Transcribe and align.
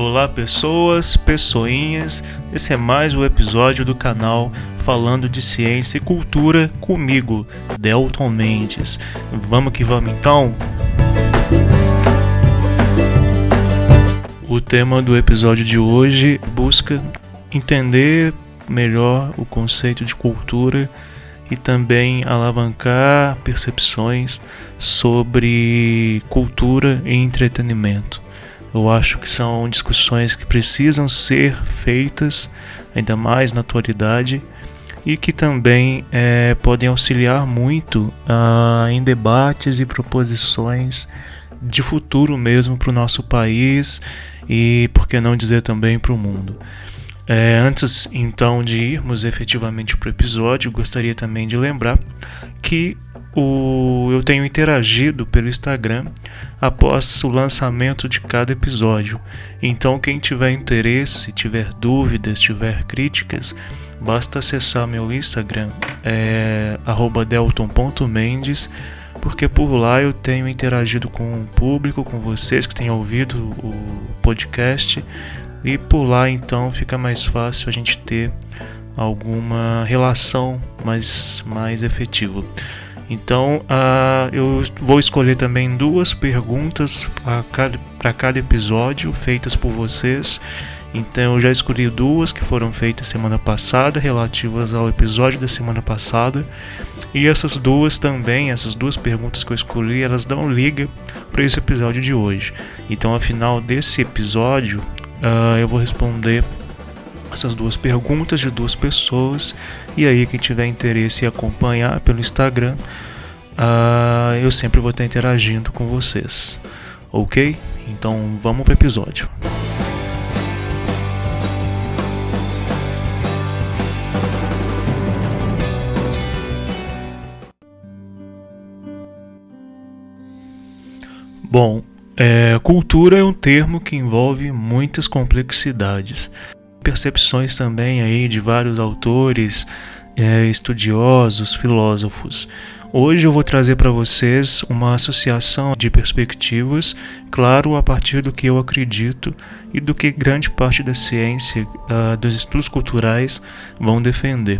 Olá 0.00 0.28
pessoas, 0.28 1.16
pessoinhas, 1.16 2.22
esse 2.52 2.72
é 2.72 2.76
mais 2.76 3.16
um 3.16 3.24
episódio 3.24 3.84
do 3.84 3.96
canal 3.96 4.52
falando 4.84 5.28
de 5.28 5.42
ciência 5.42 5.98
e 5.98 6.00
cultura 6.00 6.70
comigo, 6.80 7.44
Delton 7.80 8.28
Mendes. 8.28 8.96
Vamos 9.50 9.72
que 9.72 9.82
vamos 9.82 10.12
então? 10.12 10.54
O 14.48 14.60
tema 14.60 15.02
do 15.02 15.16
episódio 15.16 15.64
de 15.64 15.80
hoje 15.80 16.40
busca 16.52 17.02
entender 17.52 18.32
melhor 18.68 19.32
o 19.36 19.44
conceito 19.44 20.04
de 20.04 20.14
cultura 20.14 20.88
e 21.50 21.56
também 21.56 22.22
alavancar 22.24 23.36
percepções 23.42 24.40
sobre 24.78 26.22
cultura 26.28 27.02
e 27.04 27.16
entretenimento. 27.16 28.27
Eu 28.78 28.88
acho 28.88 29.18
que 29.18 29.28
são 29.28 29.68
discussões 29.68 30.36
que 30.36 30.46
precisam 30.46 31.08
ser 31.08 31.56
feitas, 31.64 32.48
ainda 32.94 33.16
mais 33.16 33.52
na 33.52 33.60
atualidade, 33.60 34.40
e 35.04 35.16
que 35.16 35.32
também 35.32 36.04
é, 36.12 36.54
podem 36.62 36.88
auxiliar 36.88 37.44
muito 37.44 38.14
uh, 38.28 38.88
em 38.88 39.02
debates 39.02 39.80
e 39.80 39.84
proposições 39.84 41.08
de 41.60 41.82
futuro 41.82 42.38
mesmo 42.38 42.78
para 42.78 42.90
o 42.90 42.92
nosso 42.92 43.20
país 43.20 44.00
e, 44.48 44.88
por 44.94 45.08
que 45.08 45.20
não 45.20 45.36
dizer, 45.36 45.60
também 45.60 45.98
para 45.98 46.12
o 46.12 46.16
mundo. 46.16 46.56
É, 47.26 47.58
antes 47.58 48.08
então 48.12 48.62
de 48.62 48.78
irmos 48.78 49.24
efetivamente 49.24 49.96
para 49.96 50.06
o 50.06 50.10
episódio, 50.10 50.70
gostaria 50.70 51.16
também 51.16 51.48
de 51.48 51.56
lembrar 51.56 51.98
que 52.62 52.96
o, 53.38 54.10
eu 54.12 54.22
tenho 54.22 54.44
interagido 54.44 55.24
pelo 55.24 55.48
Instagram 55.48 56.06
após 56.60 57.22
o 57.22 57.28
lançamento 57.28 58.08
de 58.08 58.20
cada 58.20 58.52
episódio. 58.52 59.20
Então, 59.62 59.98
quem 59.98 60.18
tiver 60.18 60.50
interesse, 60.50 61.32
tiver 61.32 61.72
dúvidas, 61.74 62.40
tiver 62.40 62.82
críticas, 62.84 63.54
basta 64.00 64.40
acessar 64.40 64.86
meu 64.86 65.12
Instagram, 65.12 65.68
é, 66.04 66.78
delton.mendes, 67.28 68.68
porque 69.20 69.48
por 69.48 69.72
lá 69.74 70.00
eu 70.02 70.12
tenho 70.12 70.48
interagido 70.48 71.08
com 71.08 71.32
o 71.32 71.46
público, 71.54 72.02
com 72.02 72.18
vocês 72.18 72.66
que 72.66 72.74
têm 72.74 72.90
ouvido 72.90 73.36
o 73.58 73.74
podcast 74.22 75.04
e 75.64 75.76
por 75.76 76.04
lá 76.04 76.28
então 76.30 76.70
fica 76.70 76.96
mais 76.96 77.24
fácil 77.24 77.68
a 77.68 77.72
gente 77.72 77.98
ter 77.98 78.30
alguma 78.96 79.84
relação 79.86 80.60
mais, 80.84 81.42
mais 81.46 81.82
efetiva. 81.82 82.42
Então 83.10 83.62
uh, 83.64 84.28
eu 84.32 84.62
vou 84.80 84.98
escolher 84.98 85.36
também 85.36 85.76
duas 85.76 86.12
perguntas 86.12 87.08
para 87.24 87.42
cada, 87.52 87.78
cada 88.12 88.38
episódio 88.38 89.12
feitas 89.12 89.56
por 89.56 89.70
vocês. 89.70 90.40
Então 90.92 91.34
eu 91.34 91.40
já 91.40 91.50
escolhi 91.50 91.88
duas 91.88 92.32
que 92.32 92.44
foram 92.44 92.72
feitas 92.72 93.06
semana 93.06 93.38
passada, 93.38 94.00
relativas 94.00 94.72
ao 94.74 94.88
episódio 94.88 95.38
da 95.38 95.48
semana 95.48 95.82
passada. 95.82 96.44
E 97.14 97.26
essas 97.26 97.56
duas 97.56 97.98
também, 97.98 98.50
essas 98.50 98.74
duas 98.74 98.96
perguntas 98.96 99.42
que 99.42 99.52
eu 99.52 99.54
escolhi, 99.54 100.02
elas 100.02 100.24
dão 100.24 100.50
liga 100.52 100.88
para 101.32 101.42
esse 101.42 101.58
episódio 101.58 102.02
de 102.02 102.12
hoje. 102.12 102.52
Então, 102.90 103.12
ao 103.12 103.20
final 103.20 103.60
desse 103.60 104.02
episódio, 104.02 104.80
uh, 105.22 105.56
eu 105.58 105.66
vou 105.66 105.80
responder 105.80 106.44
essas 107.32 107.54
duas 107.54 107.76
perguntas 107.76 108.40
de 108.40 108.50
duas 108.50 108.74
pessoas. 108.74 109.54
E 109.96 110.06
aí, 110.06 110.26
quem 110.26 110.38
tiver 110.38 110.66
interesse 110.66 111.24
em 111.24 111.28
acompanhar 111.28 112.00
pelo 112.00 112.20
Instagram, 112.20 112.76
uh, 113.56 114.34
eu 114.42 114.50
sempre 114.50 114.80
vou 114.80 114.90
estar 114.90 115.04
interagindo 115.04 115.72
com 115.72 115.86
vocês. 115.86 116.58
Ok? 117.10 117.56
Então 117.88 118.38
vamos 118.42 118.64
para 118.64 118.72
o 118.72 118.74
episódio. 118.74 119.28
Bom, 131.50 131.82
é, 132.14 132.58
cultura 132.62 133.18
é 133.18 133.24
um 133.24 133.32
termo 133.32 133.80
que 133.80 133.96
envolve 133.96 134.52
muitas 134.52 135.08
complexidades. 135.08 136.30
Percepções 136.88 137.54
também 137.54 138.00
aí 138.00 138.26
de 138.28 138.40
vários 138.40 138.78
autores, 138.78 139.66
é, 140.16 140.46
estudiosos, 140.46 141.54
filósofos. 141.54 142.48
Hoje 142.90 143.26
eu 143.26 143.30
vou 143.30 143.44
trazer 143.44 143.76
para 143.76 143.90
vocês 143.90 144.62
uma 144.70 144.94
associação 144.94 145.74
de 145.76 145.90
perspectivas, 145.90 146.96
claro, 147.30 147.76
a 147.76 147.82
partir 147.82 148.22
do 148.22 148.32
que 148.32 148.46
eu 148.46 148.56
acredito 148.56 149.34
e 149.74 149.80
do 149.80 149.94
que 149.94 150.10
grande 150.10 150.48
parte 150.48 150.82
da 150.82 150.94
ciência, 150.94 151.62
uh, 151.64 152.16
dos 152.16 152.34
estudos 152.34 152.68
culturais, 152.68 153.42
vão 153.78 154.00
defender. 154.00 154.58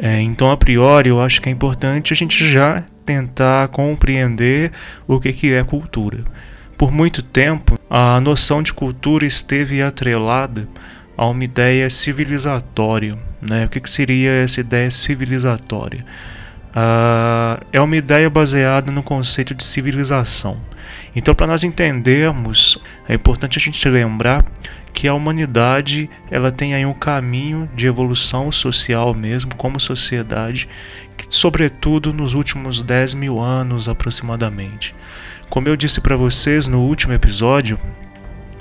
É, 0.00 0.20
então, 0.20 0.50
a 0.50 0.56
priori, 0.56 1.10
eu 1.10 1.20
acho 1.20 1.40
que 1.40 1.48
é 1.48 1.52
importante 1.52 2.12
a 2.12 2.16
gente 2.16 2.44
já 2.44 2.82
tentar 3.06 3.68
compreender 3.68 4.72
o 5.06 5.20
que, 5.20 5.32
que 5.32 5.52
é 5.52 5.62
cultura. 5.62 6.24
Por 6.76 6.90
muito 6.90 7.22
tempo, 7.22 7.78
a 7.88 8.20
noção 8.20 8.64
de 8.64 8.72
cultura 8.72 9.24
esteve 9.24 9.80
atrelada 9.80 10.66
a 11.22 11.28
uma 11.28 11.44
ideia 11.44 11.88
civilizatória. 11.88 13.16
Né? 13.40 13.64
O 13.64 13.68
que, 13.68 13.80
que 13.80 13.88
seria 13.88 14.30
essa 14.42 14.60
ideia 14.60 14.90
civilizatória? 14.90 16.04
Uh, 16.70 17.64
é 17.72 17.80
uma 17.80 17.96
ideia 17.96 18.28
baseada 18.28 18.90
no 18.90 19.04
conceito 19.04 19.54
de 19.54 19.62
civilização. 19.62 20.60
Então, 21.14 21.32
para 21.32 21.46
nós 21.46 21.62
entendermos, 21.62 22.76
é 23.08 23.14
importante 23.14 23.56
a 23.56 23.60
gente 23.60 23.88
lembrar 23.88 24.44
que 24.92 25.06
a 25.06 25.14
humanidade 25.14 26.10
ela 26.28 26.50
tem 26.50 26.74
aí 26.74 26.84
um 26.84 26.92
caminho 26.92 27.70
de 27.74 27.86
evolução 27.86 28.50
social 28.50 29.14
mesmo, 29.14 29.54
como 29.54 29.78
sociedade, 29.78 30.68
que, 31.16 31.26
sobretudo 31.30 32.12
nos 32.12 32.34
últimos 32.34 32.82
10 32.82 33.14
mil 33.14 33.40
anos 33.40 33.88
aproximadamente. 33.88 34.92
Como 35.48 35.68
eu 35.68 35.76
disse 35.76 36.00
para 36.00 36.16
vocês 36.16 36.66
no 36.66 36.80
último 36.80 37.12
episódio, 37.12 37.78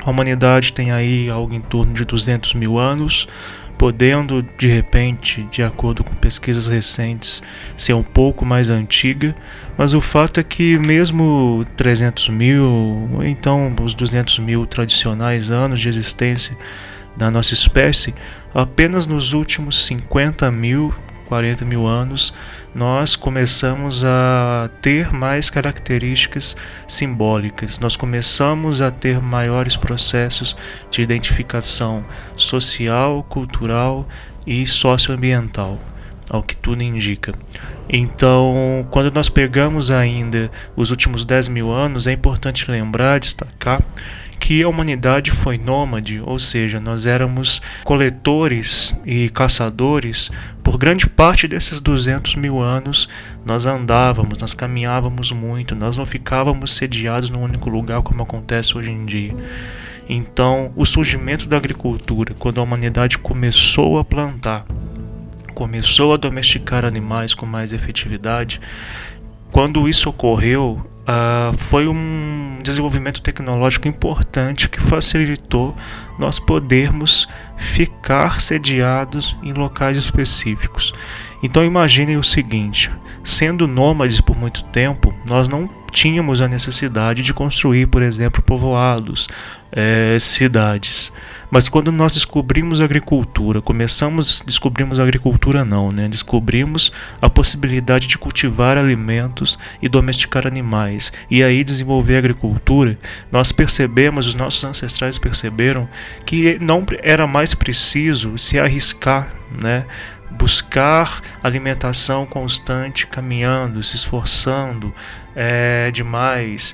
a 0.03 0.09
humanidade 0.09 0.73
tem 0.73 0.91
aí 0.91 1.29
algo 1.29 1.53
em 1.53 1.61
torno 1.61 1.93
de 1.93 2.03
200 2.03 2.53
mil 2.53 2.77
anos, 2.77 3.27
podendo 3.77 4.45
de 4.57 4.67
repente, 4.67 5.43
de 5.51 5.63
acordo 5.63 6.03
com 6.03 6.13
pesquisas 6.15 6.67
recentes, 6.67 7.41
ser 7.75 7.93
um 7.93 8.03
pouco 8.03 8.45
mais 8.45 8.69
antiga, 8.69 9.35
mas 9.77 9.93
o 9.93 10.01
fato 10.01 10.39
é 10.39 10.43
que 10.43 10.77
mesmo 10.77 11.65
300 11.77 12.29
mil, 12.29 12.63
ou 13.13 13.23
então 13.23 13.73
os 13.81 13.93
200 13.93 14.39
mil 14.39 14.65
tradicionais 14.65 15.49
anos 15.49 15.79
de 15.79 15.89
existência 15.89 16.55
da 17.15 17.31
nossa 17.31 17.53
espécie, 17.53 18.13
apenas 18.53 19.07
nos 19.07 19.33
últimos 19.33 19.85
50 19.85 20.49
mil 20.51 20.93
40 21.31 21.63
mil 21.63 21.87
anos, 21.87 22.33
nós 22.75 23.15
começamos 23.15 24.03
a 24.03 24.69
ter 24.81 25.13
mais 25.13 25.49
características 25.49 26.57
simbólicas, 26.85 27.79
nós 27.79 27.95
começamos 27.95 28.81
a 28.81 28.91
ter 28.91 29.21
maiores 29.21 29.77
processos 29.77 30.57
de 30.91 31.01
identificação 31.01 32.03
social, 32.35 33.23
cultural 33.29 34.05
e 34.45 34.67
socioambiental, 34.67 35.79
ao 36.29 36.43
que 36.43 36.57
tudo 36.57 36.83
indica. 36.83 37.33
Então, 37.87 38.85
quando 38.91 39.09
nós 39.09 39.29
pegamos 39.29 39.89
ainda 39.89 40.51
os 40.75 40.91
últimos 40.91 41.23
10 41.23 41.47
mil 41.47 41.71
anos, 41.71 42.07
é 42.07 42.11
importante 42.11 42.69
lembrar, 42.69 43.21
destacar 43.21 43.81
que 44.41 44.63
a 44.63 44.67
humanidade 44.67 45.29
foi 45.29 45.55
nômade, 45.55 46.19
ou 46.25 46.39
seja, 46.39 46.79
nós 46.79 47.05
éramos 47.05 47.61
coletores 47.83 48.99
e 49.05 49.29
caçadores 49.29 50.31
por 50.63 50.79
grande 50.79 51.07
parte 51.07 51.47
desses 51.47 51.79
200 51.79 52.35
mil 52.35 52.59
anos. 52.59 53.07
Nós 53.45 53.67
andávamos, 53.67 54.39
nós 54.39 54.55
caminhávamos 54.55 55.31
muito, 55.31 55.75
nós 55.75 55.95
não 55.95 56.07
ficávamos 56.07 56.73
sediados 56.73 57.29
num 57.29 57.43
único 57.43 57.69
lugar 57.69 58.01
como 58.01 58.23
acontece 58.23 58.75
hoje 58.75 58.91
em 58.91 59.05
dia. 59.05 59.35
Então, 60.09 60.73
o 60.75 60.87
surgimento 60.87 61.47
da 61.47 61.57
agricultura, 61.57 62.33
quando 62.37 62.59
a 62.59 62.63
humanidade 62.63 63.19
começou 63.19 63.99
a 63.99 64.03
plantar, 64.03 64.65
começou 65.53 66.15
a 66.15 66.17
domesticar 66.17 66.83
animais 66.83 67.35
com 67.35 67.45
mais 67.45 67.73
efetividade, 67.73 68.59
quando 69.51 69.87
isso 69.87 70.09
ocorreu, 70.09 70.81
uh, 71.01 71.57
foi 71.57 71.87
um 71.87 72.59
desenvolvimento 72.61 73.21
tecnológico 73.21 73.87
importante 73.87 74.69
que 74.69 74.81
facilitou 74.81 75.75
nós 76.17 76.39
podermos 76.39 77.27
ficar 77.57 78.41
sediados 78.41 79.35
em 79.43 79.53
locais 79.53 79.97
específicos. 79.97 80.93
Então 81.43 81.65
imaginem 81.65 82.17
o 82.17 82.23
seguinte: 82.23 82.91
sendo 83.23 83.67
nômades 83.67 84.21
por 84.21 84.35
muito 84.35 84.63
tempo, 84.65 85.13
nós 85.27 85.47
não 85.47 85.69
tínhamos 85.91 86.41
a 86.41 86.47
necessidade 86.47 87.21
de 87.21 87.33
construir, 87.33 87.87
por 87.87 88.01
exemplo, 88.01 88.41
povoados, 88.41 89.27
é, 89.71 90.17
cidades. 90.19 91.11
Mas 91.51 91.67
quando 91.67 91.91
nós 91.91 92.13
descobrimos 92.13 92.79
a 92.79 92.85
agricultura, 92.85 93.61
começamos, 93.61 94.41
descobrimos 94.45 95.01
a 95.01 95.03
agricultura 95.03 95.65
não, 95.65 95.91
né? 95.91 96.07
Descobrimos 96.07 96.93
a 97.21 97.29
possibilidade 97.29 98.07
de 98.07 98.17
cultivar 98.17 98.77
alimentos 98.77 99.59
e 99.81 99.89
domesticar 99.89 100.47
animais 100.47 101.11
e 101.29 101.43
aí 101.43 101.61
desenvolver 101.61 102.15
a 102.15 102.19
agricultura, 102.19 102.97
nós 103.29 103.51
percebemos, 103.51 104.27
os 104.27 104.35
nossos 104.35 104.63
ancestrais 104.63 105.17
perceberam 105.17 105.89
que 106.25 106.57
não 106.61 106.85
era 107.03 107.27
mais 107.27 107.53
preciso 107.53 108.37
se 108.37 108.57
arriscar, 108.57 109.27
né? 109.51 109.85
buscar 110.31 111.21
alimentação 111.43 112.25
constante, 112.25 113.05
caminhando, 113.05 113.83
se 113.83 113.97
esforçando 113.97 114.95
é, 115.35 115.91
demais, 115.91 116.73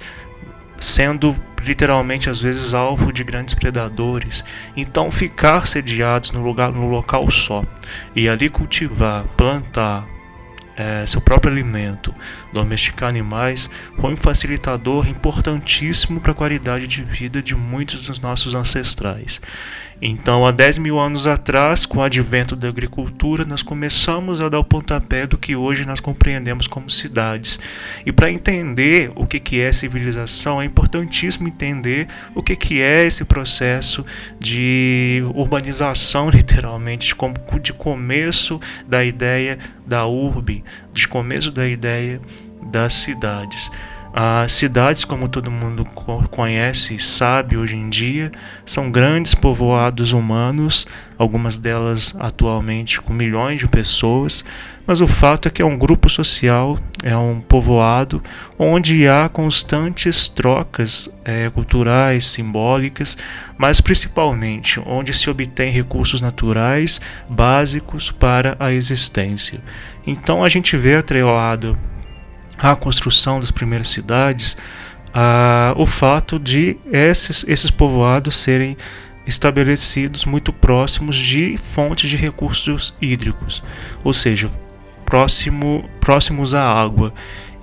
sendo 0.80 1.36
literalmente 1.64 2.30
às 2.30 2.42
vezes 2.42 2.74
alvo 2.74 3.12
de 3.12 3.24
grandes 3.24 3.54
predadores. 3.54 4.44
Então 4.76 5.12
ficar 5.12 5.68
sediados 5.68 6.32
no 6.32 6.42
lugar 6.42 6.72
no 6.72 6.88
local 6.88 7.30
só 7.32 7.64
e 8.16 8.28
ali 8.30 8.50
cultivar, 8.50 9.24
plantar, 9.36 10.06
é, 10.78 11.04
seu 11.08 11.20
próprio 11.20 11.52
alimento, 11.52 12.14
domesticar 12.54 13.10
animais, 13.10 13.68
foi 14.00 14.14
um 14.14 14.18
facilitador 14.18 15.10
importantíssimo 15.10 16.22
para 16.22 16.34
a 16.34 16.36
qualidade 16.36 16.86
de 16.86 17.02
vida 17.02 17.42
de 17.42 17.56
muitos 17.56 18.06
dos 18.06 18.20
nossos 18.20 18.54
ancestrais. 18.54 19.42
Então, 20.02 20.46
há 20.46 20.52
10 20.52 20.78
mil 20.78 21.00
anos 21.00 21.26
atrás, 21.26 21.86
com 21.86 22.00
o 22.00 22.04
advento 22.04 22.56
da 22.56 22.68
agricultura, 22.68 23.44
nós 23.44 23.64
começamos 23.64 24.40
a 24.40 24.48
dar 24.48 24.60
o 24.60 24.64
pontapé 24.64 25.26
do 25.26 25.38
que 25.38 25.56
hoje 25.56 25.86
nós 25.86 26.00
compreendemos 26.00 26.68
como 26.68 26.90
cidades. 26.90 27.60
E 28.06 28.12
para 28.12 28.32
entender 28.32 29.12
o 29.16 29.26
que, 29.26 29.40
que 29.40 29.60
é 29.60 29.74
civilização, 29.74 30.62
é 30.62 30.66
importantíssimo 30.66 31.48
entender 31.48 32.08
o 32.36 32.44
que, 32.44 32.56
que 32.56 32.80
é 32.82 33.06
esse 33.06 33.26
processo 33.26 34.06
de 34.40 35.24
urbanização, 35.34 36.30
literalmente, 36.32 37.16
de, 37.62 37.74
começo 37.74 38.62
da 38.88 39.04
ideia 39.04 39.58
da 39.86 40.06
urbe, 40.06 40.64
de 40.94 41.08
começo 41.08 41.52
da 41.52 41.66
ideia 41.66 42.22
das 42.62 42.94
cidades. 42.94 43.72
As 44.20 44.54
cidades, 44.54 45.06
como 45.06 45.30
todo 45.30 45.52
mundo 45.52 45.86
conhece 46.32 46.96
e 46.96 47.00
sabe 47.00 47.56
hoje 47.56 47.76
em 47.76 47.88
dia, 47.88 48.32
são 48.66 48.90
grandes 48.90 49.36
povoados 49.36 50.12
humanos, 50.12 50.88
algumas 51.20 51.60
delas 51.60 52.16
atualmente 52.20 53.00
com 53.00 53.14
milhões 53.14 53.60
de 53.60 53.68
pessoas, 53.68 54.44
mas 54.88 55.02
o 55.02 55.08
fato 55.08 55.48
é 55.48 55.52
que 55.52 55.62
é 55.62 55.66
um 55.66 55.78
grupo 55.78 56.10
social, 56.10 56.80
é 57.04 57.16
um 57.16 57.40
povoado 57.40 58.24
onde 58.58 59.08
há 59.08 59.30
constantes 59.30 60.28
trocas 60.28 61.08
é, 61.24 61.52
culturais, 61.52 62.26
simbólicas, 62.26 63.16
mas 63.56 63.80
principalmente 63.80 64.80
onde 64.80 65.14
se 65.14 65.30
obtém 65.30 65.72
recursos 65.72 66.22
naturais 66.22 67.00
básicos 67.30 68.10
para 68.10 68.58
a 68.60 68.74
existência. 68.74 69.62
Então 70.08 70.44
a 70.44 70.50
gente 70.50 70.76
vê 70.76 70.96
atrelado 70.96 71.78
a 72.58 72.76
construção 72.76 73.40
das 73.40 73.52
primeiras 73.52 73.90
cidades, 73.90 74.58
a, 75.14 75.74
o 75.78 75.86
fato 75.86 76.40
de 76.40 76.78
esses, 76.92 77.46
esses 77.48 77.72
povoados 77.72 78.36
serem 78.36 78.78
estabelecidos 79.26 80.26
muito 80.26 80.54
próximos 80.54 81.16
de 81.16 81.58
fontes 81.58 82.10
de 82.10 82.16
recursos 82.16 82.94
hídricos, 83.02 83.62
ou 84.04 84.14
seja, 84.14 84.50
próximo, 85.06 85.88
próximos 86.00 86.54
à 86.54 86.64
água. 86.64 87.14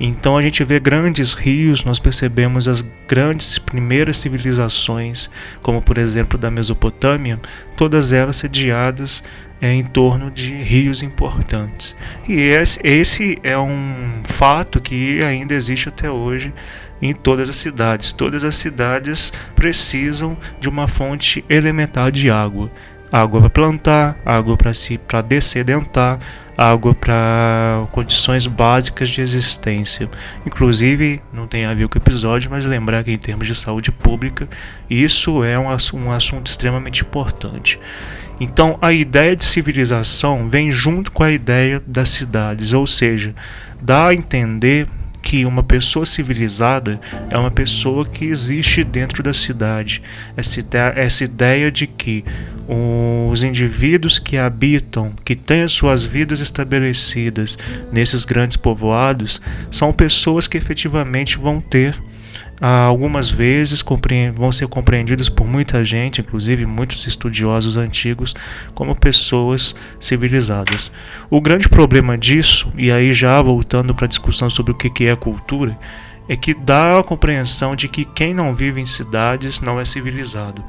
Então 0.07 0.37
a 0.37 0.43
gente 0.43 0.63
vê 0.65 0.79
grandes 0.79 1.33
rios, 1.33 1.83
nós 1.83 1.99
percebemos 1.99 2.69
as 2.69 2.85
grandes 3.09 3.57
primeiras 3.57 4.19
civilizações, 4.19 5.31
como 5.63 5.81
por 5.81 5.97
exemplo 5.97 6.39
da 6.39 6.51
Mesopotâmia, 6.51 7.41
todas 7.75 8.13
elas 8.13 8.37
sediadas 8.37 9.25
é, 9.63 9.73
em 9.73 9.83
torno 9.83 10.31
de 10.31 10.53
rios 10.63 11.03
importantes. 11.03 11.97
E 12.29 12.39
esse, 12.39 12.79
esse 12.85 13.39
é 13.43 13.59
um 13.59 14.21
fato 14.25 14.79
que 14.79 15.23
ainda 15.23 15.55
existe 15.55 15.89
até 15.89 16.11
hoje 16.11 16.53
em 17.01 17.15
todas 17.15 17.49
as 17.49 17.57
cidades. 17.57 18.13
Todas 18.13 18.45
as 18.45 18.57
cidades 18.57 19.33
precisam 19.57 20.37
de 20.61 20.69
uma 20.69 20.87
fonte 20.87 21.43
elementar 21.49 22.13
de 22.13 22.31
água. 22.31 22.71
Água 23.11 23.41
para 23.41 23.51
plantar, 23.51 24.19
água 24.27 24.55
para 24.55 24.75
se 24.75 24.99
para 24.99 25.23
descedentar, 25.23 26.19
água 26.57 26.95
para 26.95 27.87
condições 27.93 28.47
básicas 28.47 29.09
de 29.09 29.21
existência. 29.21 30.09
Inclusive, 30.47 31.21
não 31.33 31.47
tem 31.47 31.65
a 31.65 31.75
ver 31.75 31.89
com 31.89 31.99
o 31.99 32.01
episódio, 32.01 32.51
mas 32.51 32.65
lembrar 32.65 33.05
que 33.05 33.11
em 33.13 33.19
termos 33.19 33.47
de 33.47 33.55
saúde 33.55 33.91
pública, 33.91 34.49
isso 34.89 35.43
é 35.43 35.59
um, 35.59 35.67
um 35.95 36.13
assunto 36.13 36.47
extremamente 36.47 37.03
importante. 37.03 37.79
Então, 38.41 38.79
a 38.83 38.93
ideia 38.93 39.37
de 39.37 39.45
civilização 39.45 40.49
vem 40.49 40.71
junto 40.71 41.13
com 41.13 41.23
a 41.23 41.31
ideia 41.31 41.83
das 41.87 42.09
cidades, 42.11 42.73
ou 42.73 42.87
seja, 42.87 43.35
dá 43.81 44.09
a 44.09 44.15
entender 44.15 44.89
que 45.25 45.47
uma 45.47 45.63
pessoa 45.63 46.05
civilizada 46.05 47.01
é 47.31 47.39
uma 47.39 47.51
pessoa 47.51 48.05
que 48.05 48.27
existe 48.27 48.85
dentro 48.85 49.23
da 49.23 49.33
cidade. 49.33 50.03
Essa 50.37 50.61
ideia, 50.61 50.93
essa 50.95 51.25
ideia 51.25 51.73
de 51.73 51.87
que 51.87 52.23
os 53.31 53.43
indivíduos 53.43 54.19
que 54.19 54.37
habitam, 54.37 55.13
que 55.25 55.35
têm 55.35 55.63
as 55.63 55.73
suas 55.73 56.05
vidas 56.05 56.41
estabelecidas 56.41 57.59
nesses 57.91 58.25
grandes 58.25 58.57
povoados, 58.57 59.41
são 59.71 59.93
pessoas 59.93 60.47
que 60.47 60.59
efetivamente 60.59 61.39
vão 61.39 61.61
ter 61.61 61.99
algumas 62.67 63.29
vezes 63.29 63.85
vão 64.35 64.51
ser 64.51 64.67
compreendidos 64.69 65.29
por 65.29 65.47
muita 65.47 65.85
gente, 65.85 66.21
inclusive 66.21 66.65
muitos 66.65 67.07
estudiosos 67.07 67.77
antigos, 67.77 68.35
como 68.75 68.95
pessoas 68.97 69.75
civilizadas. 70.01 70.91
O 71.29 71.41
grande 71.41 71.69
problema 71.69 72.17
disso, 72.17 72.73
e 72.77 72.91
aí 72.91 73.13
já 73.13 73.41
voltando 73.43 73.95
para 73.95 74.07
a 74.07 74.09
discussão 74.09 74.49
sobre 74.49 74.73
o 74.73 74.75
que 74.75 75.05
é 75.05 75.15
cultura, 75.15 75.79
é 76.27 76.37
que 76.37 76.55
dá 76.55 76.99
a 76.99 77.03
compreensão 77.03 77.77
de 77.77 77.87
que 77.87 78.05
quem 78.05 78.33
não 78.33 78.55
vive 78.55 78.81
em 78.81 78.87
cidades 78.87 79.61
não 79.61 79.79
é 79.79 79.85
civilizado. 79.85 80.65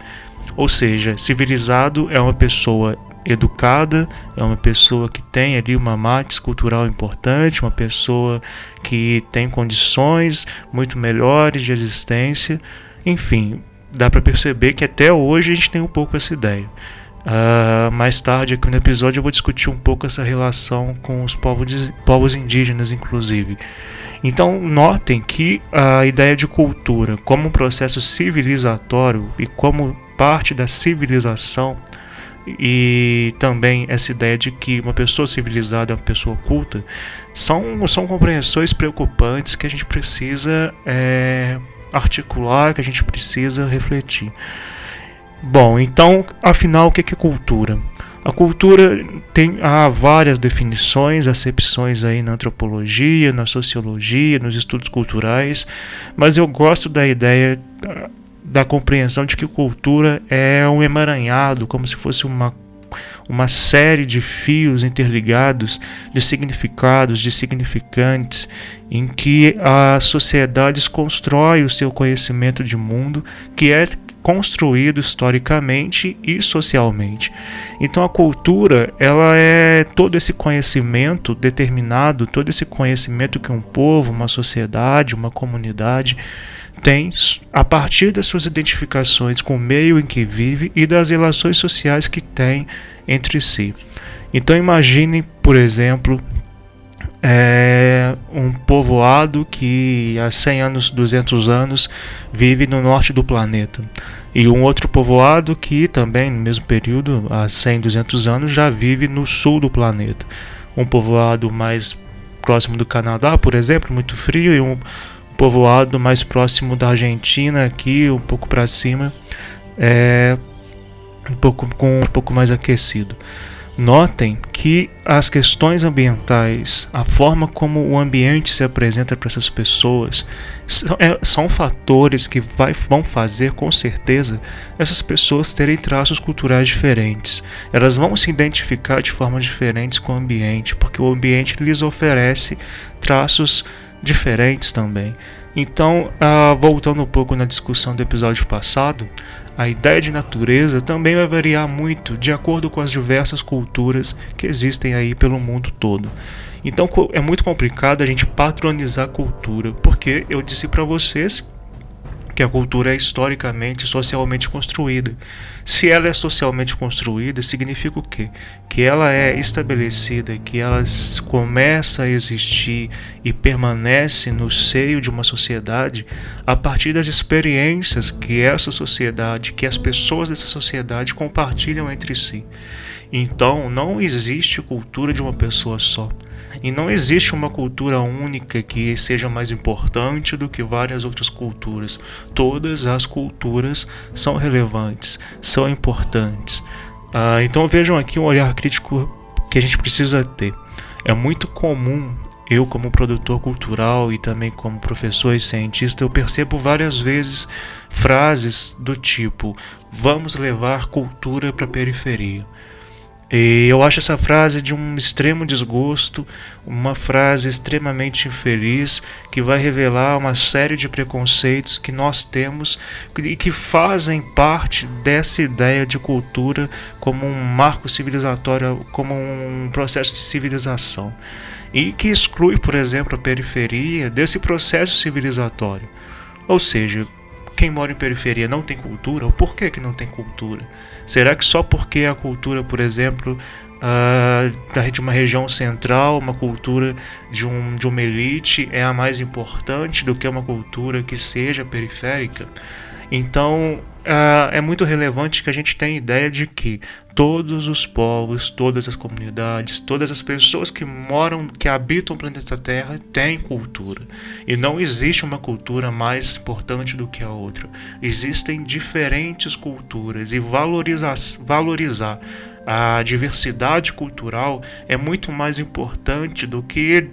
Ou 0.57 0.67
seja, 0.67 1.17
civilizado 1.17 2.09
é 2.11 2.19
uma 2.19 2.33
pessoa 2.33 2.97
educada, 3.25 4.07
é 4.37 4.43
uma 4.43 4.55
pessoa 4.55 5.09
que 5.09 5.21
tem 5.21 5.57
ali 5.57 5.75
uma 5.75 5.97
matriz 5.97 6.39
cultural 6.39 6.85
importante, 6.85 7.61
uma 7.61 7.71
pessoa 7.71 8.41
que 8.83 9.23
tem 9.31 9.49
condições 9.49 10.45
muito 10.71 10.97
melhores 10.97 11.63
de 11.63 11.71
existência. 11.71 12.61
Enfim, 13.05 13.61
dá 13.91 14.09
para 14.09 14.21
perceber 14.21 14.73
que 14.73 14.85
até 14.85 15.11
hoje 15.11 15.51
a 15.51 15.55
gente 15.55 15.71
tem 15.71 15.81
um 15.81 15.87
pouco 15.87 16.15
essa 16.15 16.33
ideia. 16.33 16.65
Uh, 17.25 17.91
mais 17.91 18.21
tarde 18.21 18.53
aqui 18.53 18.69
no 18.69 18.77
episódio 18.77 19.17
eu 19.17 19.23
vou 19.23 19.31
discutir 19.31 19.67
um 19.71 19.77
pouco 19.77 20.05
essa 20.05 20.23
relação 20.23 20.95
com 21.01 21.23
os 21.23 21.33
povos, 21.33 21.91
povos 22.05 22.35
indígenas, 22.35 22.91
inclusive. 22.91 23.57
Então, 24.23 24.59
notem 24.59 25.19
que 25.19 25.61
a 25.71 26.05
ideia 26.05 26.35
de 26.35 26.47
cultura 26.47 27.17
como 27.17 27.47
um 27.47 27.51
processo 27.51 27.99
civilizatório 27.99 29.31
e 29.37 29.45
como 29.45 29.95
parte 30.17 30.53
da 30.53 30.67
civilização 30.67 31.77
e 32.47 33.33
também 33.39 33.85
essa 33.89 34.11
ideia 34.11 34.37
de 34.37 34.51
que 34.51 34.79
uma 34.79 34.93
pessoa 34.93 35.27
civilizada 35.27 35.93
é 35.93 35.95
uma 35.95 36.01
pessoa 36.01 36.35
culta 36.45 36.83
são, 37.33 37.85
são 37.87 38.07
compreensões 38.07 38.71
preocupantes 38.71 39.55
que 39.55 39.65
a 39.65 39.69
gente 39.69 39.85
precisa 39.85 40.73
é, 40.85 41.57
articular, 41.91 42.73
que 42.73 42.81
a 42.81 42.83
gente 42.83 43.03
precisa 43.03 43.67
refletir. 43.67 44.31
Bom, 45.41 45.79
então, 45.79 46.25
afinal, 46.41 46.87
o 46.87 46.91
que 46.91 47.01
é 47.01 47.15
cultura? 47.15 47.77
A 48.23 48.31
cultura 48.31 49.05
tem 49.33 49.59
há 49.61 49.87
várias 49.87 50.39
definições, 50.39 51.27
acepções 51.27 52.03
aí 52.03 52.23
na 52.23 52.31
antropologia, 52.31 53.31
na 53.31 53.45
sociologia, 53.45 54.39
nos 54.39 54.55
estudos 54.55 54.89
culturais, 54.89 55.67
mas 56.15 56.35
eu 56.35 56.47
gosto 56.47 56.89
da 56.89 57.05
ideia 57.05 57.59
da 58.45 58.63
compreensão 58.63 59.25
de 59.25 59.35
que 59.35 59.47
cultura 59.47 60.21
é 60.29 60.67
um 60.69 60.83
emaranhado, 60.83 61.65
como 61.65 61.87
se 61.87 61.95
fosse 61.95 62.25
uma, 62.25 62.53
uma 63.27 63.47
série 63.47 64.05
de 64.05 64.21
fios 64.21 64.83
interligados 64.83 65.79
de 66.13 66.21
significados, 66.21 67.19
de 67.19 67.31
significantes, 67.31 68.47
em 68.89 69.07
que 69.07 69.57
as 69.59 70.03
sociedades 70.03 70.87
constroem 70.87 71.63
o 71.63 71.69
seu 71.69 71.91
conhecimento 71.91 72.63
de 72.63 72.77
mundo, 72.77 73.25
que 73.55 73.73
é 73.73 73.87
construído 74.21 74.99
historicamente 74.99 76.17
e 76.23 76.41
socialmente. 76.41 77.31
Então 77.79 78.03
a 78.03 78.09
cultura, 78.09 78.91
ela 78.99 79.33
é 79.35 79.83
todo 79.83 80.15
esse 80.17 80.33
conhecimento 80.33 81.35
determinado, 81.35 82.25
todo 82.25 82.49
esse 82.49 82.65
conhecimento 82.65 83.39
que 83.39 83.51
um 83.51 83.61
povo, 83.61 84.11
uma 84.11 84.27
sociedade, 84.27 85.13
uma 85.13 85.29
comunidade 85.29 86.17
tem 86.81 87.11
a 87.51 87.63
partir 87.63 88.11
das 88.11 88.25
suas 88.25 88.45
identificações 88.45 89.41
com 89.41 89.55
o 89.55 89.59
meio 89.59 89.99
em 89.99 90.05
que 90.05 90.23
vive 90.23 90.71
e 90.75 90.85
das 90.85 91.09
relações 91.09 91.57
sociais 91.57 92.07
que 92.07 92.21
tem 92.21 92.67
entre 93.07 93.39
si. 93.41 93.73
Então 94.33 94.55
imagine, 94.55 95.23
por 95.41 95.55
exemplo, 95.55 96.21
é 97.21 98.15
um 98.31 98.51
povoado 98.51 99.47
que 99.49 100.15
há 100.19 100.29
100 100.29 100.61
anos, 100.61 100.89
200 100.91 101.49
anos 101.49 101.89
vive 102.31 102.67
no 102.67 102.81
norte 102.81 103.11
do 103.11 103.23
planeta. 103.23 103.81
E 104.33 104.47
um 104.47 104.63
outro 104.63 104.87
povoado 104.87 105.55
que 105.55 105.87
também 105.87 106.29
no 106.29 106.39
mesmo 106.39 106.65
período, 106.65 107.25
há 107.29 107.47
100, 107.47 107.79
200 107.79 108.27
anos, 108.27 108.51
já 108.51 108.69
vive 108.69 109.07
no 109.07 109.25
sul 109.25 109.59
do 109.59 109.69
planeta. 109.69 110.25
Um 110.75 110.85
povoado 110.85 111.49
mais 111.49 111.97
próximo 112.41 112.77
do 112.77 112.85
Canadá, 112.85 113.37
por 113.37 113.55
exemplo, 113.55 113.93
muito 113.93 114.15
frio, 114.15 114.53
e 114.53 114.59
um 114.59 114.77
povoado 115.37 115.99
mais 115.99 116.23
próximo 116.23 116.75
da 116.75 116.89
Argentina, 116.89 117.65
aqui 117.65 118.09
um 118.09 118.19
pouco 118.19 118.47
para 118.47 118.65
cima, 118.67 119.13
é 119.77 120.37
um 121.29 121.33
pouco 121.33 121.67
com 121.75 121.99
um 121.99 122.07
pouco 122.07 122.33
mais 122.33 122.51
aquecido. 122.51 123.15
Notem 123.77 124.37
que 124.53 124.89
as 125.03 125.29
questões 125.29 125.83
ambientais, 125.83 126.87
a 126.93 127.03
forma 127.03 127.45
como 127.45 127.85
o 127.85 127.99
ambiente 127.99 128.55
se 128.55 128.63
apresenta 128.63 129.17
para 129.17 129.27
essas 129.27 129.49
pessoas, 129.49 130.25
são, 130.65 130.95
é, 130.97 131.19
são 131.21 131.49
fatores 131.49 132.25
que 132.25 132.39
vai, 132.39 132.71
vão 132.71 133.03
fazer 133.03 133.51
com 133.51 133.69
certeza 133.73 134.39
essas 134.79 135.01
pessoas 135.01 135.51
terem 135.51 135.75
traços 135.75 136.19
culturais 136.19 136.69
diferentes. 136.69 137.43
Elas 137.73 137.97
vão 137.97 138.15
se 138.15 138.29
identificar 138.29 139.01
de 139.01 139.11
formas 139.11 139.43
diferentes 139.43 139.99
com 139.99 140.13
o 140.13 140.17
ambiente, 140.17 140.73
porque 140.73 141.01
o 141.01 141.11
ambiente 141.11 141.61
lhes 141.61 141.81
oferece 141.81 142.57
traços 143.01 143.57
diferentes 143.57 143.84
também. 144.73 145.13
Então, 145.55 146.11
uh, 146.15 146.55
voltando 146.55 147.01
um 147.01 147.05
pouco 147.05 147.35
na 147.35 147.45
discussão 147.45 147.95
do 147.95 148.03
episódio 148.03 148.45
passado, 148.45 149.07
a 149.57 149.67
ideia 149.69 150.01
de 150.01 150.11
natureza 150.11 150.81
também 150.81 151.15
vai 151.15 151.27
variar 151.27 151.67
muito 151.67 152.17
de 152.17 152.31
acordo 152.31 152.69
com 152.69 152.81
as 152.81 152.91
diversas 152.91 153.41
culturas 153.41 154.15
que 154.35 154.47
existem 154.47 154.93
aí 154.93 155.15
pelo 155.15 155.39
mundo 155.39 155.71
todo. 155.79 156.09
Então 156.63 156.89
é 157.13 157.21
muito 157.21 157.43
complicado 157.43 158.01
a 158.01 158.05
gente 158.05 158.25
patronizar 158.25 159.07
cultura, 159.07 159.71
porque 159.71 160.25
eu 160.29 160.41
disse 160.41 160.67
para 160.67 160.83
vocês 160.83 161.45
que 162.35 162.43
a 162.43 162.49
cultura 162.49 162.91
é 162.91 162.95
historicamente, 162.95 163.87
socialmente 163.87 164.49
construída. 164.49 165.15
Se 165.63 165.89
ela 165.89 166.09
é 166.09 166.13
socialmente 166.13 166.75
construída, 166.75 167.41
significa 167.41 167.97
o 167.97 168.03
quê? 168.03 168.29
Que 168.69 168.81
ela 168.81 169.11
é 169.11 169.39
estabelecida, 169.39 170.37
que 170.37 170.59
ela 170.59 170.83
começa 171.27 172.03
a 172.03 172.09
existir 172.09 172.89
e 173.23 173.31
permanece 173.31 174.31
no 174.31 174.51
seio 174.51 174.99
de 174.99 175.09
uma 175.09 175.23
sociedade 175.23 176.05
a 176.45 176.55
partir 176.55 176.91
das 176.91 177.07
experiências 177.07 178.11
que 178.11 178.41
essa 178.41 178.71
sociedade, 178.71 179.53
que 179.53 179.65
as 179.65 179.77
pessoas 179.77 180.27
dessa 180.27 180.45
sociedade 180.45 181.15
compartilham 181.15 181.89
entre 181.89 182.13
si. 182.13 182.43
Então, 183.11 183.69
não 183.69 184.01
existe 184.01 184.61
cultura 184.61 185.13
de 185.13 185.21
uma 185.21 185.33
pessoa 185.33 185.79
só. 185.79 186.09
E 186.65 186.71
não 186.71 186.89
existe 186.89 187.35
uma 187.35 187.47
cultura 187.47 187.99
única 187.99 188.59
que 188.63 188.97
seja 188.97 189.29
mais 189.29 189.51
importante 189.51 190.35
do 190.35 190.49
que 190.49 190.63
várias 190.63 191.03
outras 191.03 191.29
culturas. 191.29 191.99
Todas 192.33 192.87
as 192.87 193.05
culturas 193.05 193.85
são 194.15 194.35
relevantes, 194.35 195.19
são 195.43 195.69
importantes. 195.69 196.63
Ah, 197.13 197.43
então 197.43 197.67
vejam 197.67 197.95
aqui 197.95 198.17
um 198.17 198.23
olhar 198.23 198.51
crítico 198.55 199.07
que 199.51 199.59
a 199.59 199.61
gente 199.61 199.77
precisa 199.77 200.25
ter. 200.25 200.55
É 201.05 201.13
muito 201.13 201.47
comum 201.47 202.11
eu 202.49 202.65
como 202.65 202.89
produtor 202.89 203.39
cultural 203.39 204.11
e 204.11 204.17
também 204.17 204.49
como 204.49 204.79
professor 204.79 205.35
e 205.35 205.39
cientista, 205.39 206.03
eu 206.03 206.09
percebo 206.09 206.57
várias 206.57 206.99
vezes 206.99 207.47
frases 207.91 208.75
do 208.79 208.95
tipo: 208.95 209.55
vamos 209.91 210.35
levar 210.35 210.87
cultura 210.87 211.53
para 211.53 211.65
a 211.65 211.69
periferia. 211.69 212.43
E 213.31 213.67
eu 213.69 213.81
acho 213.81 213.99
essa 213.99 214.17
frase 214.19 214.61
de 214.61 214.73
um 214.73 214.95
extremo 214.95 215.47
desgosto, 215.47 216.25
uma 216.65 216.93
frase 216.93 217.49
extremamente 217.49 218.27
infeliz, 218.27 219.01
que 219.31 219.41
vai 219.41 219.57
revelar 219.57 220.17
uma 220.17 220.35
série 220.35 220.77
de 220.77 220.87
preconceitos 220.87 221.79
que 221.79 221.91
nós 221.91 222.23
temos 222.23 222.77
e 223.17 223.35
que 223.35 223.49
fazem 223.49 224.21
parte 224.21 224.85
dessa 225.03 225.41
ideia 225.41 225.87
de 225.87 225.97
cultura 225.97 226.69
como 226.99 227.25
um 227.25 227.43
marco 227.43 227.89
civilizatório, 227.89 228.85
como 228.91 229.15
um 229.15 229.69
processo 229.73 230.13
de 230.13 230.19
civilização. 230.19 231.11
E 231.73 231.91
que 231.91 232.09
exclui, 232.09 232.57
por 232.57 232.75
exemplo, 232.75 233.15
a 233.15 233.21
periferia 233.21 234.09
desse 234.09 234.37
processo 234.37 234.95
civilizatório. 234.95 235.89
Ou 236.47 236.59
seja, 236.59 237.07
quem 237.55 237.71
mora 237.71 237.91
em 237.91 237.95
periferia 237.95 238.47
não 238.47 238.61
tem 238.61 238.77
cultura? 238.77 239.27
Por 239.29 239.55
que, 239.55 239.71
que 239.71 239.79
não 239.79 239.93
tem 239.93 240.07
cultura? 240.07 240.61
Será 241.05 241.35
que 241.35 241.45
só 241.45 241.61
porque 241.61 242.05
a 242.05 242.15
cultura, 242.15 242.63
por 242.63 242.79
exemplo, 242.79 243.37
uh, 243.75 244.91
de 244.91 244.99
uma 244.99 245.11
região 245.11 245.47
central, 245.47 246.19
uma 246.19 246.33
cultura 246.33 246.95
de, 247.31 247.45
um, 247.45 247.75
de 247.75 247.87
uma 247.87 248.01
elite 248.01 248.67
é 248.71 248.83
a 248.83 248.93
mais 248.93 249.19
importante 249.19 250.03
do 250.03 250.15
que 250.15 250.27
uma 250.27 250.41
cultura 250.41 251.03
que 251.03 251.17
seja 251.17 251.63
periférica? 251.63 252.47
Então, 253.11 253.79
uh, 254.05 254.49
é 254.51 254.61
muito 254.61 254.83
relevante 254.83 255.43
que 255.43 255.49
a 255.49 255.53
gente 255.53 255.75
tenha 255.75 255.97
ideia 255.97 256.29
de 256.29 256.47
que 256.47 256.79
todos 257.13 257.67
os 257.67 257.85
povos, 257.85 258.49
todas 258.49 258.87
as 258.87 258.95
comunidades, 258.95 259.79
todas 259.79 260.11
as 260.11 260.21
pessoas 260.21 260.69
que 260.69 260.83
moram, 260.83 261.47
que 261.47 261.69
habitam 261.69 262.15
o 262.15 262.19
planeta 262.19 262.57
Terra 262.57 262.99
têm 263.13 263.39
cultura. 263.39 264.01
E 264.45 264.55
não 264.55 264.79
existe 264.79 265.23
uma 265.23 265.37
cultura 265.37 265.91
mais 265.91 266.35
importante 266.35 266.95
do 266.95 267.07
que 267.07 267.23
a 267.23 267.29
outra. 267.29 267.69
Existem 268.01 268.63
diferentes 268.63 269.55
culturas 269.55 270.33
e 270.33 270.39
valorizar, 270.39 271.15
valorizar 271.39 272.19
a 272.65 273.03
diversidade 273.03 273.93
cultural 273.93 274.61
é 274.87 274.97
muito 274.97 275.31
mais 275.31 275.59
importante 275.59 276.47
do 276.47 276.63
que 276.63 277.07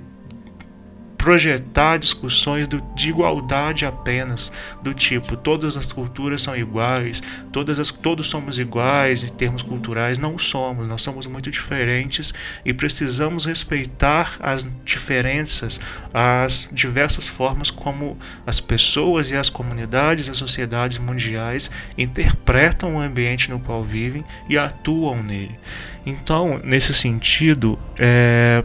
projetar 1.23 1.99
discussões 1.99 2.67
do, 2.67 2.81
de 2.97 3.09
igualdade 3.09 3.87
apenas, 3.87 4.51
do 4.83 4.93
tipo 4.93 5.37
todas 5.37 5.77
as 5.77 5.93
culturas 5.93 6.43
são 6.43 6.57
iguais, 6.57 7.23
todas 7.53 7.79
as, 7.79 7.93
todos 7.93 8.27
somos 8.27 8.59
iguais 8.59 9.23
em 9.23 9.29
termos 9.29 9.63
culturais, 9.63 10.19
não 10.19 10.37
somos, 10.37 10.89
nós 10.89 11.01
somos 11.01 11.29
muito 11.29 11.49
diferentes 11.49 12.35
e 12.65 12.75
precisamos 12.75 13.45
respeitar 13.45 14.37
as 14.41 14.67
diferenças, 14.85 15.81
as 16.13 16.69
diversas 16.73 17.29
formas 17.29 17.71
como 17.71 18.19
as 18.45 18.59
pessoas 18.59 19.31
e 19.31 19.37
as 19.37 19.49
comunidades, 19.49 20.29
as 20.29 20.39
sociedades 20.39 20.99
mundiais 20.99 21.71
interpretam 21.97 22.97
o 22.97 23.01
ambiente 23.01 23.49
no 23.49 23.61
qual 23.61 23.85
vivem 23.85 24.25
e 24.49 24.59
atuam 24.59 25.23
nele. 25.23 25.57
Então, 26.05 26.61
nesse 26.65 26.93
sentido, 26.93 27.79
é, 27.97 28.65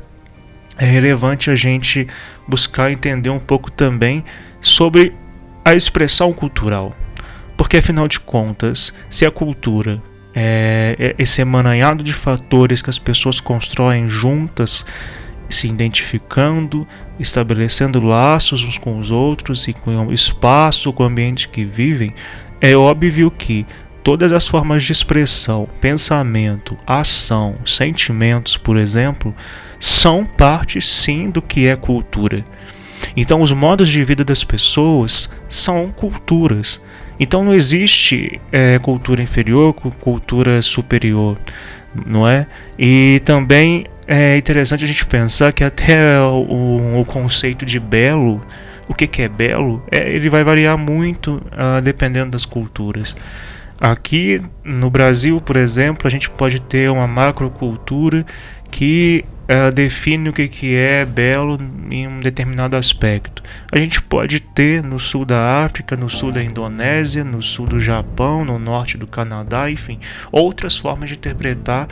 é 0.76 0.86
relevante 0.86 1.52
a 1.52 1.56
gente 1.56 2.08
buscar 2.48 2.92
entender 2.92 3.30
um 3.30 3.40
pouco 3.40 3.70
também 3.70 4.24
sobre 4.62 5.14
a 5.64 5.74
expressão 5.74 6.34
cultural. 6.34 6.96
Porque 7.58 7.78
afinal 7.78 8.08
de 8.08 8.20
contas, 8.20 8.94
se 9.10 9.26
a 9.26 9.32
cultura 9.32 10.02
é, 10.34 10.96
é 11.00 11.16
esse 11.18 11.42
emaranhado 11.42 12.04
de 12.04 12.14
fatores 12.14 12.82
que 12.82 12.90
as 12.90 13.00
pessoas 13.00 13.40
constroem 13.40 14.08
juntas, 14.08 14.86
se 15.50 15.68
identificando, 15.68 16.88
estabelecendo 17.20 18.06
laços 18.06 18.64
uns 18.64 18.78
com 18.78 19.00
os 19.00 19.10
outros 19.10 19.68
e 19.68 19.74
com 19.74 20.08
o 20.08 20.14
espaço, 20.14 20.94
com 20.94 21.04
o 21.04 21.06
ambiente 21.08 21.50
que 21.50 21.64
vivem, 21.64 22.14
é 22.62 22.76
óbvio 22.76 23.32
que 23.32 23.66
todas 24.04 24.32
as 24.32 24.48
formas 24.48 24.84
de 24.84 24.92
expressão, 24.92 25.68
pensamento, 25.82 26.78
ação, 26.86 27.56
sentimentos, 27.66 28.56
por 28.56 28.78
exemplo, 28.78 29.36
são 29.80 30.26
parte 30.26 30.82
sim 30.82 31.30
do 31.30 31.42
que 31.42 31.68
é 31.68 31.76
cultura. 31.76 32.44
Então, 33.16 33.42
os 33.42 33.52
modos 33.52 33.90
de 33.90 34.04
vida 34.04 34.24
das 34.24 34.44
pessoas 34.44 35.30
são 35.48 35.92
culturas. 35.92 36.82
Então, 37.20 37.44
não 37.44 37.54
existe 37.54 38.40
é, 38.52 38.78
cultura 38.80 39.22
inferior 39.22 39.74
com 39.74 39.90
cultura 39.92 40.62
superior, 40.62 41.38
não 42.06 42.28
é? 42.28 42.46
E 42.78 43.22
também 43.26 43.86
é 44.08 44.38
interessante 44.38 44.84
a 44.84 44.88
gente 44.88 45.06
pensar 45.06 45.52
que 45.52 45.64
até 45.64 46.20
o, 46.22 47.02
o 47.02 47.06
conceito 47.06 47.66
de 47.66 47.80
belo, 47.80 48.42
o 48.88 48.94
que, 48.94 49.08
que 49.08 49.22
é 49.22 49.28
belo, 49.28 49.84
é, 49.92 50.10
ele 50.10 50.30
vai 50.30 50.44
variar 50.44 50.78
muito 50.78 51.42
uh, 51.48 51.82
dependendo 51.82 52.32
das 52.32 52.46
culturas. 52.46 53.16
Aqui 53.80 54.42
no 54.64 54.90
Brasil, 54.90 55.42
por 55.42 55.56
exemplo, 55.56 56.08
a 56.08 56.10
gente 56.10 56.30
pode 56.30 56.60
ter 56.60 56.90
uma 56.90 57.06
macrocultura 57.06 58.26
que 58.72 59.24
define 59.74 60.30
o 60.30 60.34
que, 60.34 60.48
que 60.48 60.76
é 60.76 61.06
belo 61.06 61.58
em 61.90 62.08
um 62.08 62.20
determinado 62.20 62.76
aspecto. 62.76 63.42
A 63.72 63.78
gente 63.78 64.02
pode 64.02 64.40
ter 64.40 64.84
no 64.84 65.00
sul 65.00 65.24
da 65.24 65.64
África, 65.64 65.96
no 65.96 66.10
sul 66.10 66.32
da 66.32 66.44
Indonésia, 66.44 67.24
no 67.24 67.42
sul 67.42 67.66
do 67.66 67.80
Japão, 67.80 68.44
no 68.44 68.60
norte 68.60 68.98
do 68.98 69.08
Canadá, 69.08 69.72
enfim, 69.72 70.00
outras 70.32 70.78
formas 70.78 71.10
de 71.10 71.16
interpretar 71.16 71.88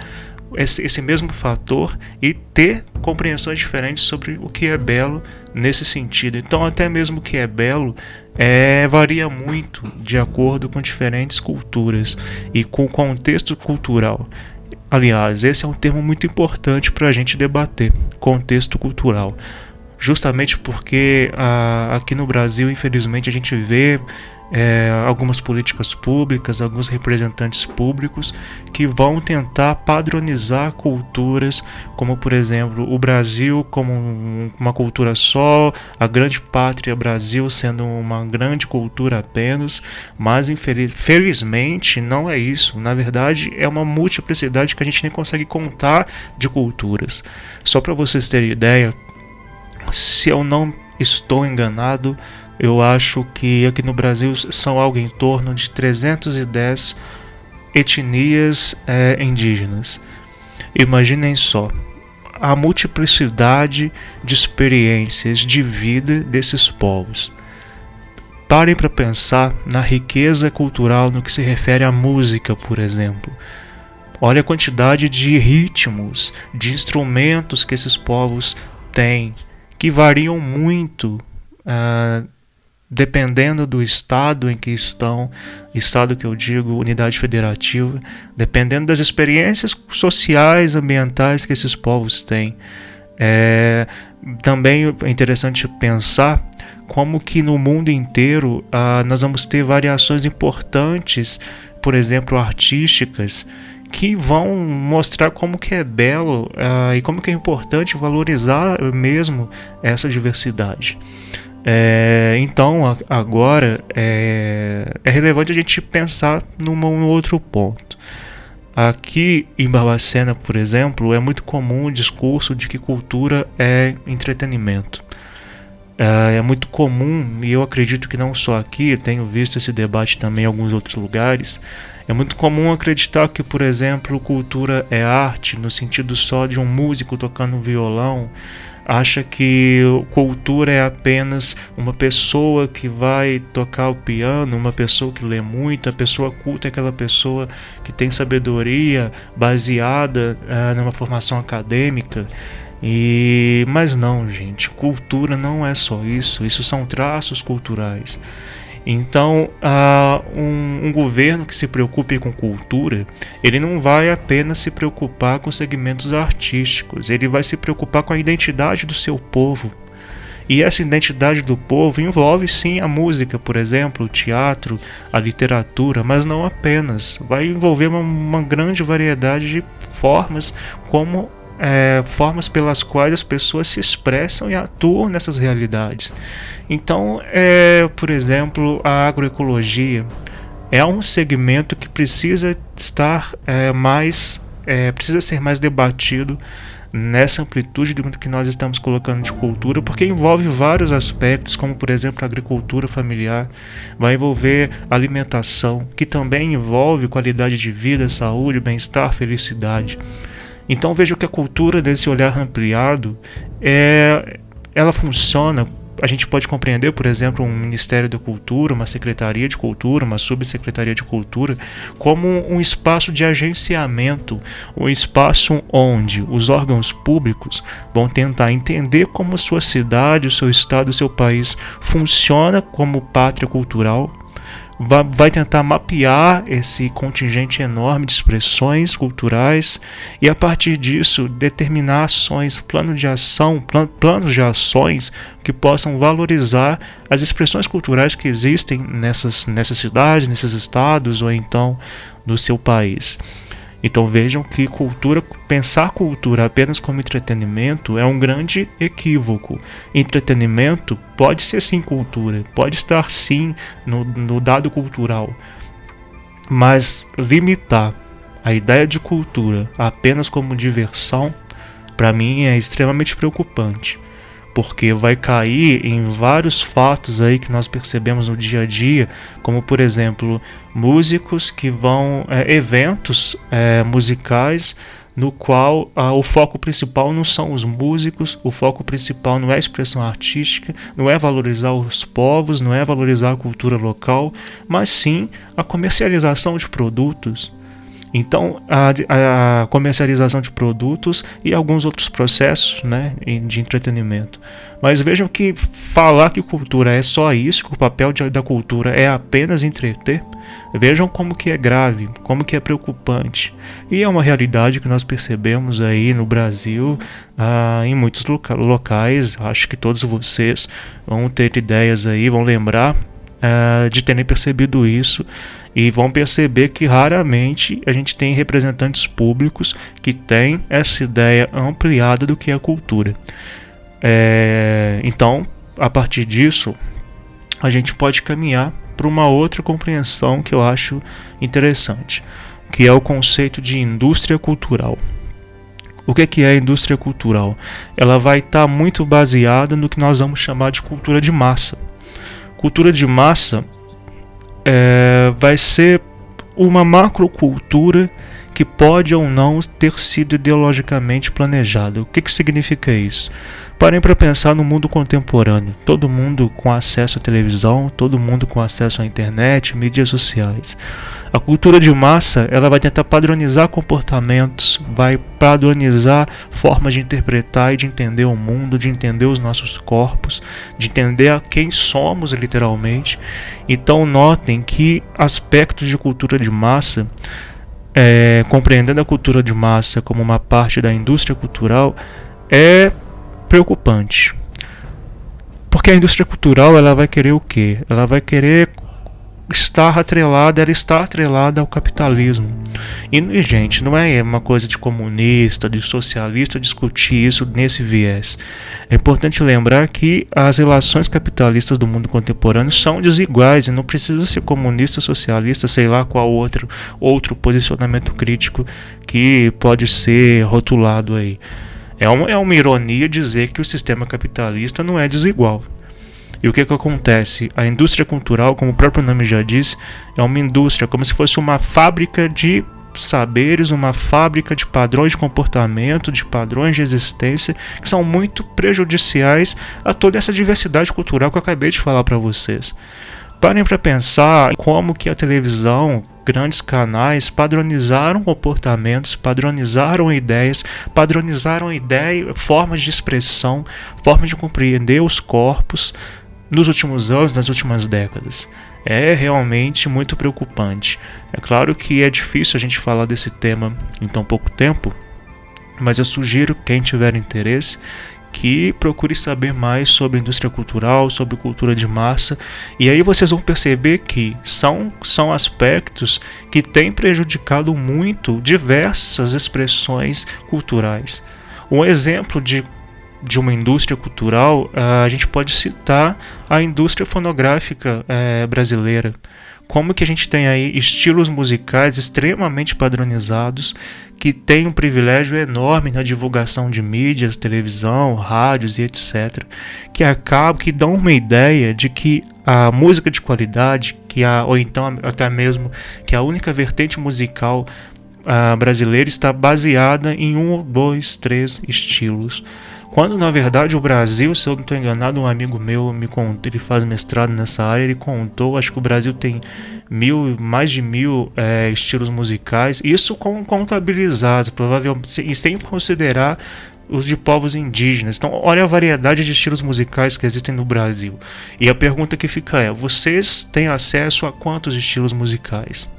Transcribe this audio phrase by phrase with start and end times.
[0.56, 5.22] esse, esse, mesmo fator e ter compreensões diferentes sobre o que é belo
[5.54, 6.38] nesse sentido.
[6.38, 7.96] Então, até mesmo o que é belo
[8.38, 12.18] é, varia muito de acordo com diferentes culturas
[12.54, 14.28] e com o contexto cultural.
[14.90, 19.36] Aliás, esse é um termo muito importante para a gente debater: contexto cultural.
[19.98, 24.00] Justamente porque ah, aqui no Brasil, infelizmente, a gente vê
[24.52, 28.34] é, algumas políticas públicas, alguns representantes públicos
[28.72, 31.64] que vão tentar padronizar culturas,
[31.96, 38.26] como por exemplo o Brasil como uma cultura só, a grande pátria Brasil sendo uma
[38.26, 39.82] grande cultura apenas,
[40.18, 42.80] mas infelizmente não é isso.
[42.80, 47.24] Na verdade, é uma multiplicidade que a gente nem consegue contar de culturas.
[47.64, 48.94] Só para vocês terem ideia,
[49.92, 52.18] se eu não estou enganado,
[52.60, 56.96] eu acho que aqui no Brasil são algo em torno de 310
[57.74, 60.00] etnias é, indígenas.
[60.74, 61.70] Imaginem só
[62.40, 63.92] a multiplicidade
[64.24, 67.32] de experiências de vida desses povos.
[68.48, 73.36] Parem para pensar na riqueza cultural no que se refere à música, por exemplo.
[74.22, 78.56] Olha a quantidade de ritmos, de instrumentos que esses povos
[78.92, 79.34] têm,
[79.78, 81.20] que variam muito
[81.66, 82.28] uh,
[82.90, 85.30] dependendo do estado em que estão,
[85.74, 88.00] estado que eu digo, unidade federativa,
[88.38, 92.56] dependendo das experiências sociais, ambientais que esses povos têm.
[93.18, 93.88] É,
[94.42, 96.44] também é interessante pensar
[96.88, 101.40] como que no mundo inteiro ah, nós vamos ter variações importantes,
[101.82, 103.46] por exemplo, artísticas,
[103.92, 109.50] que vão mostrar como que é belo ah, e como que é importante valorizar mesmo
[109.82, 110.98] essa diversidade.
[111.68, 117.98] É, então, agora é, é, relevante a gente pensar num, num outro ponto.
[118.76, 125.04] Aqui em Barbacena, por exemplo, é muito comum o discurso de que cultura é entretenimento.
[125.98, 129.72] É, é muito comum, e eu acredito que não só aqui, eu tenho visto esse
[129.74, 131.60] debate também em alguns outros lugares.
[132.08, 136.66] É muito comum acreditar que, por exemplo, cultura é arte, no sentido só de um
[136.66, 138.30] músico tocando violão,
[138.86, 145.26] acha que cultura é apenas uma pessoa que vai tocar o piano, uma pessoa que
[145.26, 147.50] lê muito, a pessoa culta é aquela pessoa
[147.84, 152.28] que tem sabedoria baseada uh, numa formação acadêmica.
[152.84, 158.20] E mas não, gente, cultura não é só isso, isso são traços culturais.
[158.86, 163.08] Então, uh, um, um, governo que se preocupe com cultura,
[163.44, 168.20] ele não vai apenas se preocupar com segmentos artísticos, ele vai se preocupar com a
[168.20, 169.72] identidade do seu povo.
[170.48, 174.80] E essa identidade do povo envolve sim a música, por exemplo, o teatro,
[175.12, 177.18] a literatura, mas não apenas.
[177.28, 180.54] Vai envolver uma, uma grande variedade de formas
[180.90, 186.12] como é, formas pelas quais as pessoas se expressam e atuam nessas realidades.
[186.70, 190.06] Então, é, por exemplo, a agroecologia
[190.72, 196.38] é um segmento que precisa estar é, mais, é, precisa ser mais debatido
[196.92, 201.90] nessa amplitude do que nós estamos colocando de cultura, porque envolve vários aspectos, como por
[201.90, 203.50] exemplo a agricultura familiar,
[204.00, 210.00] vai envolver alimentação, que também envolve qualidade de vida, saúde, bem-estar, felicidade.
[210.68, 213.18] Então vejo que a cultura desse olhar ampliado
[213.62, 214.40] é,
[214.74, 215.66] ela funciona.
[216.02, 220.18] A gente pode compreender, por exemplo, um Ministério da Cultura, uma Secretaria de Cultura, uma
[220.18, 221.58] Subsecretaria de Cultura,
[221.98, 224.42] como um espaço de agenciamento,
[224.76, 230.50] um espaço onde os órgãos públicos vão tentar entender como a sua cidade, o seu
[230.50, 234.12] estado, o seu país funciona como pátria cultural,
[234.78, 239.80] vai tentar mapear esse contingente enorme de expressões culturais
[240.22, 245.12] e a partir disso determinar ações, plano de ação, plan, planos de ações
[245.44, 251.78] que possam valorizar as expressões culturais que existem nessas, nessas cidades, nesses estados ou então
[252.26, 253.18] no seu país.
[253.86, 259.60] Então vejam que cultura, pensar cultura apenas como entretenimento é um grande equívoco.
[259.94, 263.54] Entretenimento pode ser sim cultura, pode estar sim
[263.86, 265.32] no, no dado cultural,
[266.50, 267.94] mas limitar
[268.44, 271.32] a ideia de cultura apenas como diversão,
[271.96, 274.00] para mim é extremamente preocupante
[274.56, 279.10] porque vai cair em vários fatos aí que nós percebemos no dia a dia,
[279.44, 280.42] como por exemplo
[280.74, 284.78] músicos que vão é, eventos é, musicais
[285.14, 289.56] no qual ah, o foco principal não são os músicos, o foco principal não é
[289.56, 294.34] a expressão artística, não é valorizar os povos, não é valorizar a cultura local,
[294.68, 297.52] mas sim a comercialização de produtos.
[298.18, 298.94] Então, a,
[299.64, 303.12] a, comercialização de produtos e alguns outros processos né,
[303.46, 304.40] de entretenimento.
[304.82, 308.92] Mas vejam que falar que cultura é só isso, que o papel de, da cultura
[308.92, 310.22] é apenas entreter,
[310.74, 313.54] vejam como que é grave, como que é preocupante.
[313.92, 316.98] E é uma realidade que nós percebemos aí no Brasil,
[317.38, 320.70] ah, em muitos loca locais, acho que todos vocês
[321.06, 322.96] vão ter ideias aí, vão lembrar
[323.42, 325.26] ah, de terem percebido isso
[325.76, 332.26] e vão perceber que raramente a gente tem representantes públicos que têm essa ideia ampliada
[332.26, 333.14] do que é cultura.
[334.02, 335.46] É, então,
[335.78, 336.74] a partir disso,
[337.62, 341.02] a gente pode caminhar para uma outra compreensão que eu acho
[341.42, 342.24] interessante,
[342.72, 344.98] que é o conceito de indústria cultural.
[346.08, 347.58] O que é a indústria cultural?
[347.98, 351.78] Ela vai estar tá muito baseada no que nós vamos chamar de cultura de massa.
[352.66, 353.64] Cultura de massa
[354.66, 356.02] é, vai ser
[356.58, 358.10] uma macrocultura
[358.56, 362.02] que pode ou não ter sido ideologicamente planejada.
[362.02, 363.30] O que, que significa isso?
[363.78, 365.76] Parem para pensar no mundo contemporâneo.
[365.86, 370.78] Todo mundo com acesso à televisão, todo mundo com acesso à internet, mídias sociais.
[371.34, 377.78] A cultura de massa ela vai tentar padronizar comportamentos, vai padronizar formas de interpretar e
[377.78, 380.42] de entender o mundo, de entender os nossos corpos,
[380.78, 383.20] de entender a quem somos literalmente.
[383.68, 387.06] Então notem que aspectos de cultura de massa,
[387.94, 391.94] é, compreendendo a cultura de massa como uma parte da indústria cultural,
[392.50, 392.94] é
[393.56, 394.36] preocupante.
[395.70, 397.78] Porque a indústria cultural ela vai querer o quê?
[397.90, 398.70] Ela vai querer
[399.50, 402.48] estar atrelada, ela está atrelada ao capitalismo.
[403.10, 408.38] E, gente, não é uma coisa de comunista, de socialista discutir isso nesse viés.
[408.90, 414.26] É importante lembrar que as relações capitalistas do mundo contemporâneo são desiguais e não precisa
[414.26, 416.68] ser comunista, socialista, sei lá qual outro,
[417.00, 418.66] outro posicionamento crítico
[419.08, 421.40] que pode ser rotulado aí.
[422.00, 425.64] É uma, é uma ironia dizer que o sistema capitalista não é desigual.
[426.44, 427.50] E o que, que acontece?
[427.56, 429.78] A indústria cultural, como o próprio nome já diz,
[430.18, 435.18] é uma indústria, como se fosse uma fábrica de saberes, uma fábrica de padrões de
[435.18, 441.38] comportamento, de padrões de existência, que são muito prejudiciais a toda essa diversidade cultural que
[441.38, 442.76] eu acabei de falar para vocês.
[443.40, 452.28] Parem para pensar como que a televisão, grandes canais padronizaram comportamentos, padronizaram ideias, padronizaram ideias,
[452.36, 453.64] formas de expressão,
[454.04, 455.94] formas de compreender os corpos
[456.50, 458.48] nos últimos anos, nas últimas décadas.
[458.86, 461.00] É realmente muito preocupante.
[461.34, 464.94] É claro que é difícil a gente falar desse tema em tão pouco tempo,
[465.80, 467.78] mas eu sugiro quem tiver interesse
[468.36, 472.38] que procure saber mais sobre indústria cultural, sobre cultura de massa,
[472.78, 476.20] e aí vocês vão perceber que são, são aspectos
[476.52, 481.24] que têm prejudicado muito diversas expressões culturais.
[481.72, 482.62] Um exemplo de,
[483.24, 484.70] de uma indústria cultural,
[485.04, 486.18] a gente pode citar
[486.50, 489.14] a indústria fonográfica é, brasileira
[489.68, 493.74] como que a gente tem aí estilos musicais extremamente padronizados
[494.20, 499.44] que têm um privilégio enorme na divulgação de mídias, televisão, rádios e etc,
[499.94, 504.58] que acabam que dão uma ideia de que a música de qualidade, que a, ou
[504.58, 505.72] então até mesmo
[506.06, 507.66] que a única vertente musical
[508.22, 512.44] uh, brasileira está baseada em um, dois, três estilos.
[512.96, 516.40] Quando na verdade o Brasil, se eu não estou enganado, um amigo meu me contou,
[516.46, 519.42] ele faz mestrado nessa área, ele contou, acho que o Brasil tem
[519.90, 526.38] mil, mais de mil é, estilos musicais, isso com contabilizados, provavelmente, e sem considerar
[526.88, 528.16] os de povos indígenas.
[528.16, 531.20] Então, olha a variedade de estilos musicais que existem no Brasil.
[531.60, 535.90] E a pergunta que fica é: vocês têm acesso a quantos estilos musicais?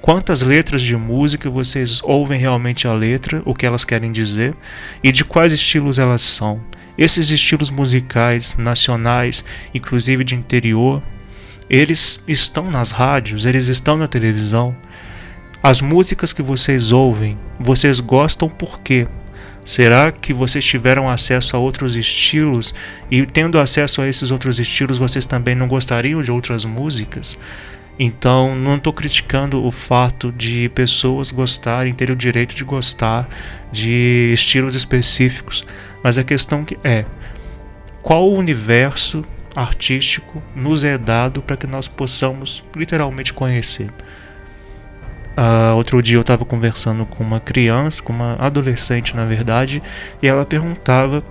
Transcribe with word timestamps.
Quantas 0.00 0.42
letras 0.42 0.82
de 0.82 0.96
música 0.96 1.50
vocês 1.50 2.00
ouvem 2.02 2.40
realmente 2.40 2.88
a 2.88 2.92
letra, 2.92 3.42
o 3.44 3.54
que 3.54 3.66
elas 3.66 3.84
querem 3.84 4.10
dizer 4.10 4.54
e 5.02 5.12
de 5.12 5.24
quais 5.24 5.52
estilos 5.52 5.98
elas 5.98 6.22
são. 6.22 6.60
Esses 6.96 7.30
estilos 7.30 7.70
musicais 7.70 8.56
nacionais, 8.58 9.44
inclusive 9.74 10.24
de 10.24 10.34
interior, 10.34 11.02
eles 11.68 12.22
estão 12.26 12.70
nas 12.70 12.90
rádios, 12.90 13.46
eles 13.46 13.68
estão 13.68 13.96
na 13.96 14.08
televisão. 14.08 14.74
As 15.62 15.80
músicas 15.80 16.32
que 16.32 16.42
vocês 16.42 16.90
ouvem, 16.90 17.38
vocês 17.58 18.00
gostam 18.00 18.48
por 18.48 18.80
quê? 18.80 19.06
Será 19.64 20.10
que 20.10 20.32
vocês 20.32 20.64
tiveram 20.64 21.08
acesso 21.08 21.54
a 21.54 21.58
outros 21.58 21.94
estilos 21.94 22.74
e, 23.10 23.24
tendo 23.26 23.58
acesso 23.58 24.00
a 24.02 24.08
esses 24.08 24.30
outros 24.30 24.58
estilos, 24.58 24.98
vocês 24.98 25.26
também 25.26 25.54
não 25.54 25.68
gostariam 25.68 26.22
de 26.22 26.32
outras 26.32 26.64
músicas? 26.64 27.38
Então, 28.02 28.54
não 28.56 28.76
estou 28.76 28.94
criticando 28.94 29.62
o 29.62 29.70
fato 29.70 30.32
de 30.32 30.70
pessoas 30.70 31.30
gostarem, 31.30 31.92
terem 31.92 32.14
o 32.14 32.16
direito 32.16 32.54
de 32.54 32.64
gostar 32.64 33.28
de 33.70 34.30
estilos 34.32 34.74
específicos, 34.74 35.62
mas 36.02 36.16
a 36.16 36.24
questão 36.24 36.64
que 36.64 36.78
é 36.82 37.04
qual 38.00 38.26
o 38.26 38.38
universo 38.38 39.22
artístico 39.54 40.42
nos 40.56 40.82
é 40.82 40.96
dado 40.96 41.42
para 41.42 41.58
que 41.58 41.66
nós 41.66 41.88
possamos 41.88 42.64
literalmente 42.74 43.34
conhecer. 43.34 43.90
Uh, 45.36 45.76
outro 45.76 46.02
dia 46.02 46.16
eu 46.16 46.22
estava 46.22 46.46
conversando 46.46 47.04
com 47.04 47.22
uma 47.22 47.38
criança, 47.38 48.02
com 48.02 48.14
uma 48.14 48.34
adolescente 48.40 49.14
na 49.14 49.26
verdade, 49.26 49.82
e 50.22 50.26
ela 50.26 50.46
perguntava 50.46 51.22